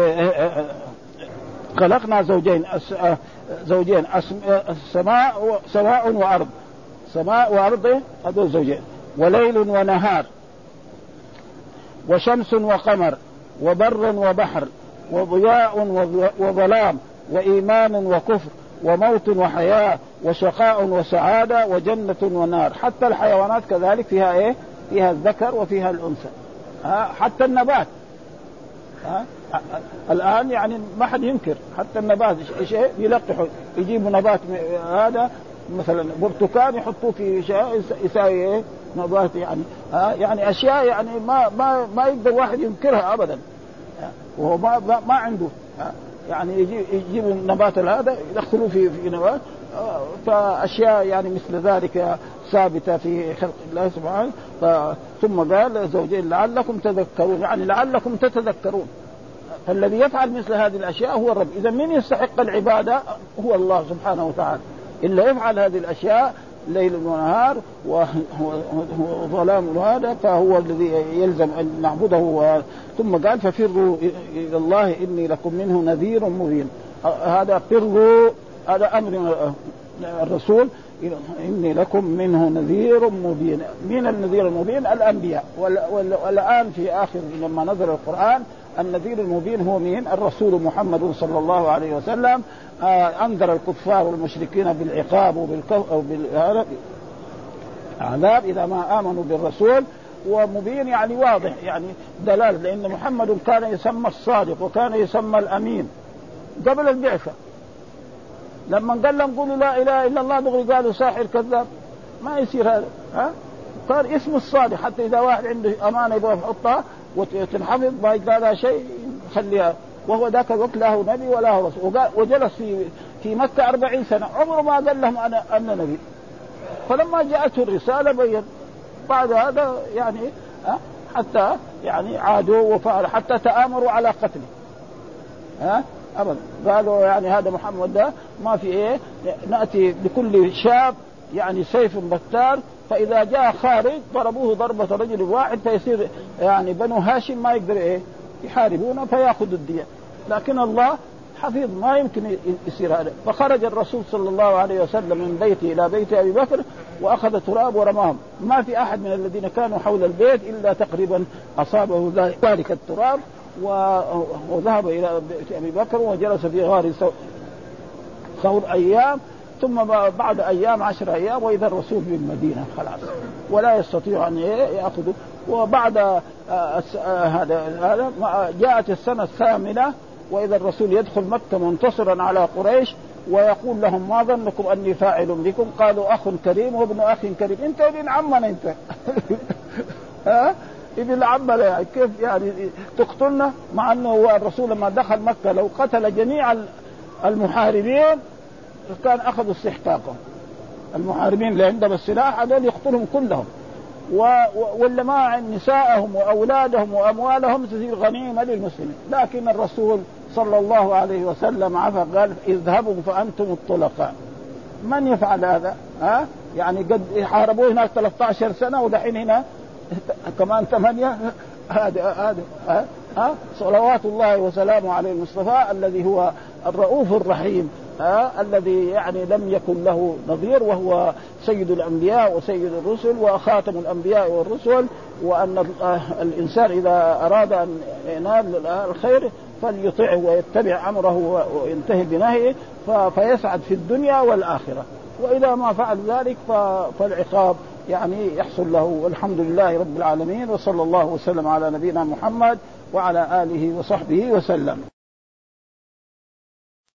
خلقنا 1.79 2.23
زوجين 2.23 2.65
زوجين 3.65 4.05
السماء 4.69 5.61
سماء 5.73 6.13
وأرض. 6.13 6.49
سماء 7.17 7.55
وأرض 7.55 8.03
هذول 8.27 8.49
زوجين 8.49 8.81
وليل 9.17 9.59
ونهار. 9.59 10.25
وشمس 12.09 12.55
وقمر. 12.55 13.17
وبر 13.63 14.13
وبحر. 14.17 14.69
وضياء 15.13 15.79
وظلام. 16.39 16.99
وإيمان 17.31 17.95
وكفر. 17.95 18.51
وموت 18.85 19.29
وحياة. 19.29 19.99
وشقاء 20.25 20.85
وسعادة. 20.85 21.67
وجنة 21.67 22.17
ونار. 22.23 22.73
حتى 22.73 23.07
الحيوانات 23.07 23.63
كذلك 23.71 24.07
فيها 24.07 24.33
إيه؟ 24.33 24.55
فيها 24.91 25.11
الذكر 25.11 25.55
وفيها 25.55 25.91
الأنثى. 25.91 26.29
حتى 27.21 27.45
النبات. 27.45 27.87
ها؟ 29.07 29.25
الآن 30.11 30.51
يعني 30.51 30.81
ما 30.99 31.07
حد 31.07 31.23
ينكر. 31.23 31.57
حتى 31.79 31.99
النبات 31.99 32.37
إيش 32.61 32.75
يلقحوا. 32.99 33.47
يجيبوا 33.77 34.11
نبات 34.11 34.41
هذا 34.91 35.31
مثلا 35.79 36.05
برتقال 36.23 36.77
يحطوه 36.77 37.11
في 37.11 37.43
شيء 37.43 37.83
يساوي 38.05 38.31
إيه؟ 38.31 38.63
نبات 38.97 39.35
يعني. 39.35 39.63
ها؟ 39.93 40.15
يعني 40.15 40.51
أشياء 40.51 40.85
يعني 40.85 41.09
ما 41.27 41.49
ما 41.59 41.87
ما 41.97 42.07
يقدر 42.07 42.33
واحد 42.33 42.61
ينكرها 42.61 43.15
ابدا. 43.15 43.39
وهو 44.39 44.57
ما 44.57 45.01
ما 45.09 45.15
عنده. 45.15 45.47
يعني 46.31 46.61
يجيب 46.61 46.85
يجيبوا 46.93 47.33
النبات 47.33 47.79
هذا 47.79 48.17
يدخلوه 48.31 48.69
في 48.69 48.91
في 48.91 49.11
نبات. 49.11 49.41
فأشياء 50.27 51.07
يعني 51.07 51.29
مثل 51.31 51.57
ذلك 51.69 52.19
ثابتة 52.51 52.97
في 52.97 53.35
خلق 53.35 53.55
الله 53.71 53.89
سبحانه. 53.89 54.33
ثم 55.23 55.55
قال 55.55 55.89
زوجين 55.89 56.29
لعلكم 56.29 56.79
تذكرون. 56.79 57.41
يعني 57.41 57.65
لعلكم 57.65 58.17
تتذكرون. 58.17 58.89
فالذي 59.67 60.01
يفعل 60.01 60.33
مثل 60.33 60.53
هذه 60.53 60.77
الأشياء 60.77 61.19
هو 61.19 61.33
الرب. 61.33 61.49
إذا 61.57 61.71
من 61.71 61.91
يستحق 61.91 62.41
العبادة؟ 62.41 63.03
هو 63.45 63.55
الله 63.55 63.85
سبحانه 63.91 64.27
وتعالى. 64.27 64.61
إلا 65.07 65.31
يفعل 65.31 65.59
هذه 65.59 65.79
الأشياء 65.79 66.35
ليل 66.69 66.97
ونهار 66.97 67.57
وظلام 68.99 69.79
هذا 69.79 70.15
فهو 70.15 70.59
الذي 70.59 70.93
يلزم 71.13 71.49
أن 71.61 71.79
نعبده 71.83 72.63
ثم 72.99 73.17
قال 73.17 73.41
ففروا 73.41 73.97
إلى 74.35 74.57
الله 74.57 74.95
إني 75.05 75.27
لكم 75.27 75.55
منه 75.55 75.83
نذير 75.93 76.29
مبين. 76.29 76.69
هذا 77.25 77.63
فروا 77.71 78.31
هذا 78.69 78.99
أمر 78.99 79.45
الرسول 80.23 80.69
إني 81.49 81.73
لكم 81.73 82.05
منه 82.05 82.49
نذير 82.49 83.11
مبين. 83.11 83.61
من 83.89 84.07
النذير 84.07 84.49
المبين؟ 84.49 84.87
الأنبياء. 84.87 85.45
والآن 86.25 86.71
في 86.71 86.93
آخر 86.93 87.19
لما 87.43 87.65
نزل 87.65 87.85
القرآن 87.91 88.43
النذير 88.79 89.19
المبين 89.19 89.69
هو 89.69 89.79
مين؟ 89.79 90.09
الرسول 90.09 90.63
محمد 90.63 91.13
صلى 91.13 91.39
الله 91.39 91.69
عليه 91.71 91.97
وسلم. 91.97 92.43
آه 92.83 93.25
أنذر 93.25 93.53
الكفار 93.53 94.07
والمشركين 94.07 94.73
بالعقاب 94.73 95.37
وبالكف 95.37 96.75
عذاب 98.01 98.45
إذا 98.45 98.67
ما 98.67 99.01
آمنوا 99.01 99.25
بالرسول. 99.25 99.85
ومبين 100.29 100.89
يعني 100.89 101.17
واضح 101.17 101.53
يعني 101.63 101.87
دلالة 102.27 102.59
لأن 102.59 102.89
محمد 102.89 103.39
كان 103.47 103.65
يسمى 103.65 104.09
الصادق 104.09 104.63
وكان 104.63 104.95
يسمى 104.95 105.39
الأمين 105.39 105.89
قبل 106.67 106.89
البعثة. 106.89 107.31
لما 108.69 108.99
قال 109.05 109.19
لهم 109.19 109.35
قولوا 109.37 109.57
لا 109.57 109.83
إله 109.83 110.07
إلا 110.07 110.21
الله 110.21 110.41
دغري 110.41 110.63
قالوا 110.63 110.93
ساحر 110.93 111.27
كذاب. 111.27 111.67
ما 112.25 112.39
يصير 112.39 112.71
هذا 112.71 112.85
ها؟ 113.15 113.31
صار 113.89 114.17
اسمه 114.17 114.37
الصادق. 114.37 114.77
حتى 114.77 115.07
إذا 115.07 115.21
واحد 115.21 115.47
عنده 115.47 115.89
أمانة 115.89 116.15
يبغى 116.15 116.39
يحطها 116.39 116.85
وتنحفظ 117.17 117.93
ما 118.03 118.15
يقدر 118.15 118.39
لها 118.39 118.55
شيء 118.55 118.85
خليها 119.35 119.75
وهو 120.09 120.29
ذاك 120.29 120.53
الوقت 120.53 120.77
له 120.77 121.05
نبي 121.09 121.29
ولا 121.29 121.51
هو 121.51 121.67
رسول. 121.67 122.01
وجلس 122.17 122.53
في 122.53 122.85
في 123.23 123.35
مكة 123.35 123.69
أربعين 123.69 124.05
سنة. 124.05 124.27
عمره 124.37 124.63
ما 124.63 124.73
قال 124.73 125.01
لهم 125.01 125.19
أنا 125.19 125.43
أنا 125.57 125.75
نبي. 125.75 125.99
فلما 126.89 127.23
جاءته 127.23 127.63
الرسالة 127.63 128.13
بين 128.13 128.43
بعد 129.09 129.33
هذا 129.33 129.75
يعني 129.95 130.21
حتى 131.15 131.57
يعني 131.85 132.19
عادوا 132.19 132.75
وفعلوا 132.75 133.09
حتى 133.09 133.39
تآمروا 133.39 133.91
على 133.91 134.09
قتله. 134.09 134.47
ها 135.61 135.85
ابدا. 136.17 136.37
قالوا 136.67 137.01
يعني 137.01 137.29
هذا 137.29 137.51
محمد 137.51 137.95
ده 137.95 138.13
ما 138.45 138.57
في 138.57 138.67
إيه 138.67 138.99
نأتي 139.49 139.93
بكل 139.93 140.53
شاب 140.53 140.95
يعني 141.35 141.65
سيف 141.65 141.99
بتار 141.99 142.59
فإذا 142.91 143.25
جاء 143.25 143.53
خارج 143.53 144.01
ضربوه 144.15 144.55
ضربة 144.55 144.97
رجل 144.97 145.23
واحد 145.23 145.59
فيصير 145.59 146.09
يعني 146.41 146.73
بنو 146.73 146.97
هاشم 146.97 147.43
ما 147.43 147.53
يقدر 147.53 147.77
إيه 147.77 148.01
يحاربونه 148.45 149.05
فيأخذ 149.05 149.53
الدية. 149.53 149.87
لكن 150.31 150.59
الله 150.59 150.99
حفيظ 151.43 151.71
ما 151.81 151.99
يمكن 151.99 152.37
يصير 152.67 152.95
هذا. 152.95 153.13
فخرج 153.27 153.65
الرسول 153.65 154.03
صلى 154.11 154.29
الله 154.29 154.45
عليه 154.45 154.83
وسلم 154.83 155.19
من 155.19 155.37
بيته 155.41 155.73
إلى 155.73 155.89
بيت 155.89 156.13
أبي 156.13 156.33
بكر 156.33 156.61
وأخذ 157.01 157.41
تراب 157.41 157.77
ورماهم. 157.77 158.19
ما 158.41 158.63
في 158.63 158.83
أحد 158.83 159.01
من 159.01 159.13
الذين 159.13 159.49
كانوا 159.49 159.79
حول 159.79 160.05
البيت 160.05 160.41
إلا 160.45 160.73
تقريبا 160.73 161.25
أصابه 161.59 162.13
ذلك 162.43 162.73
التراب 162.73 163.21
وذهب 164.51 164.89
إلى 164.89 165.21
بيت 165.29 165.53
أبي 165.53 165.71
بكر 165.71 165.99
وجلس 165.99 166.47
في 166.47 166.63
غار 166.63 166.93
ثور 168.43 168.63
أيام. 168.73 169.21
ثم 169.61 169.85
بعد 170.19 170.41
أيام 170.41 170.83
عشر 170.83 171.15
أيام 171.15 171.43
وإذا 171.43 171.67
الرسول 171.67 172.01
بالمدينة 172.01 172.65
خلاص 172.77 173.01
ولا 173.51 173.77
يستطيع 173.77 174.29
أن 174.29 174.39
يأخذه 174.39 175.15
وبعد 175.49 175.97
آه، 175.97 176.23
آه، 176.51 177.25
هذا 177.25 177.59
هذا 177.81 178.13
جاءت 178.61 178.91
السنة 178.91 179.23
الثامنة 179.23 179.93
وإذا 180.31 180.57
الرسول 180.57 180.93
يدخل 180.93 181.25
مكة 181.25 181.59
منتصرا 181.59 182.23
على 182.23 182.49
قريش 182.57 182.95
ويقول 183.31 183.81
لهم 183.81 184.09
ما 184.09 184.23
ظنكم 184.23 184.67
أني 184.67 184.95
فاعل 184.95 185.27
بكم؟ 185.27 185.71
قالوا 185.79 186.15
أخ 186.15 186.21
كريم 186.45 186.75
وابن 186.75 187.01
أخ 187.01 187.19
كريم، 187.39 187.59
أنت 187.65 187.81
ابن 187.81 188.09
عمنا 188.09 188.49
أنت 188.49 188.67
ها؟ 190.27 190.55
ابن 190.99 191.23
عمنا 191.23 191.65
يعني 191.65 191.85
كيف 191.95 192.11
يعني 192.21 192.53
تقتلنا؟ 192.99 193.53
مع 193.75 193.93
أنه 193.93 194.37
الرسول 194.37 194.71
لما 194.71 194.89
دخل 194.89 195.21
مكة 195.21 195.53
لو 195.53 195.71
قتل 195.79 196.15
جميع 196.15 196.55
المحاربين 197.25 198.19
كان 199.05 199.21
أخذوا 199.21 199.53
استحقاقهم 199.53 200.17
المحاربين 200.95 201.53
اللي 201.53 201.65
عندهم 201.65 201.93
السلاح 201.93 202.41
هذول 202.41 202.65
يقتلهم 202.65 203.07
كلهم 203.13 203.45
واللي 204.79 205.05
ما 205.05 205.41
نساءهم 205.41 206.17
وأولادهم 206.17 206.95
وأموالهم 206.95 207.67
تصير 207.67 207.95
غنيمه 207.95 208.45
للمسلمين، 208.45 208.95
لكن 209.11 209.49
الرسول 209.49 210.01
صلى 210.35 210.59
الله 210.59 210.95
عليه 210.95 211.25
وسلم 211.25 211.77
عفى 211.77 212.05
قال 212.15 212.33
اذهبوا 212.49 212.95
فأنتم 213.07 213.45
الطلقاء. 213.45 214.15
من 214.85 215.07
يفعل 215.07 215.45
هذا؟ 215.45 215.77
ها؟ 216.03 216.27
يعني 216.57 216.83
قد 216.83 217.21
حاربوه 217.23 217.73
هناك 217.73 217.91
13 217.95 218.53
سنة 218.53 218.83
ودحين 218.83 219.17
هنا 219.17 219.45
كمان 220.39 220.65
ثمانية 220.65 221.19
هذا 221.69 222.13
هذا 222.13 222.85
ها؟ 223.17 223.35
صلوات 223.59 224.05
الله 224.05 224.39
وسلامه 224.39 224.93
على 224.93 225.13
المصطفى 225.13 225.67
الذي 225.71 226.05
هو 226.05 226.33
الرؤوف 226.67 227.13
الرحيم 227.13 227.71
الذي 228.41 228.87
يعني 228.87 229.25
لم 229.25 229.53
يكن 229.53 229.85
له 229.85 230.17
نظير 230.29 230.63
وهو 230.63 231.13
سيد 231.45 231.71
الأنبياء 231.71 232.37
وسيد 232.37 232.73
الرسل 232.73 233.17
وخاتم 233.21 233.79
الأنبياء 233.79 234.31
والرسل 234.31 234.87
وأن 235.23 235.67
الإنسان 236.23 236.71
إذا 236.71 237.19
أراد 237.23 237.53
أن 237.53 237.81
ينال 238.17 238.67
الخير 238.67 239.31
فليطعه 239.63 240.17
ويتبع 240.17 240.89
أمره 240.89 241.47
وينتهي 241.55 242.05
بنهيه 242.05 242.55
فيسعد 243.15 243.61
في 243.61 243.75
الدنيا 243.75 244.21
والآخرة. 244.21 244.85
وإذا 245.23 245.55
ما 245.55 245.73
فعل 245.73 245.99
ذلك 246.09 246.37
فالعقاب 246.99 247.57
يعني 247.89 248.37
يحصل 248.37 248.73
له. 248.73 248.83
والحمد 248.83 249.41
لله 249.41 249.79
رب 249.81 249.97
العالمين 249.97 250.51
وصلى 250.51 250.83
الله 250.83 251.05
وسلم 251.05 251.49
على 251.49 251.71
نبينا 251.71 252.05
محمد 252.05 252.59
وعلى 252.95 253.43
آله 253.43 253.79
وصحبه 253.79 254.33
وسلم. 254.33 254.96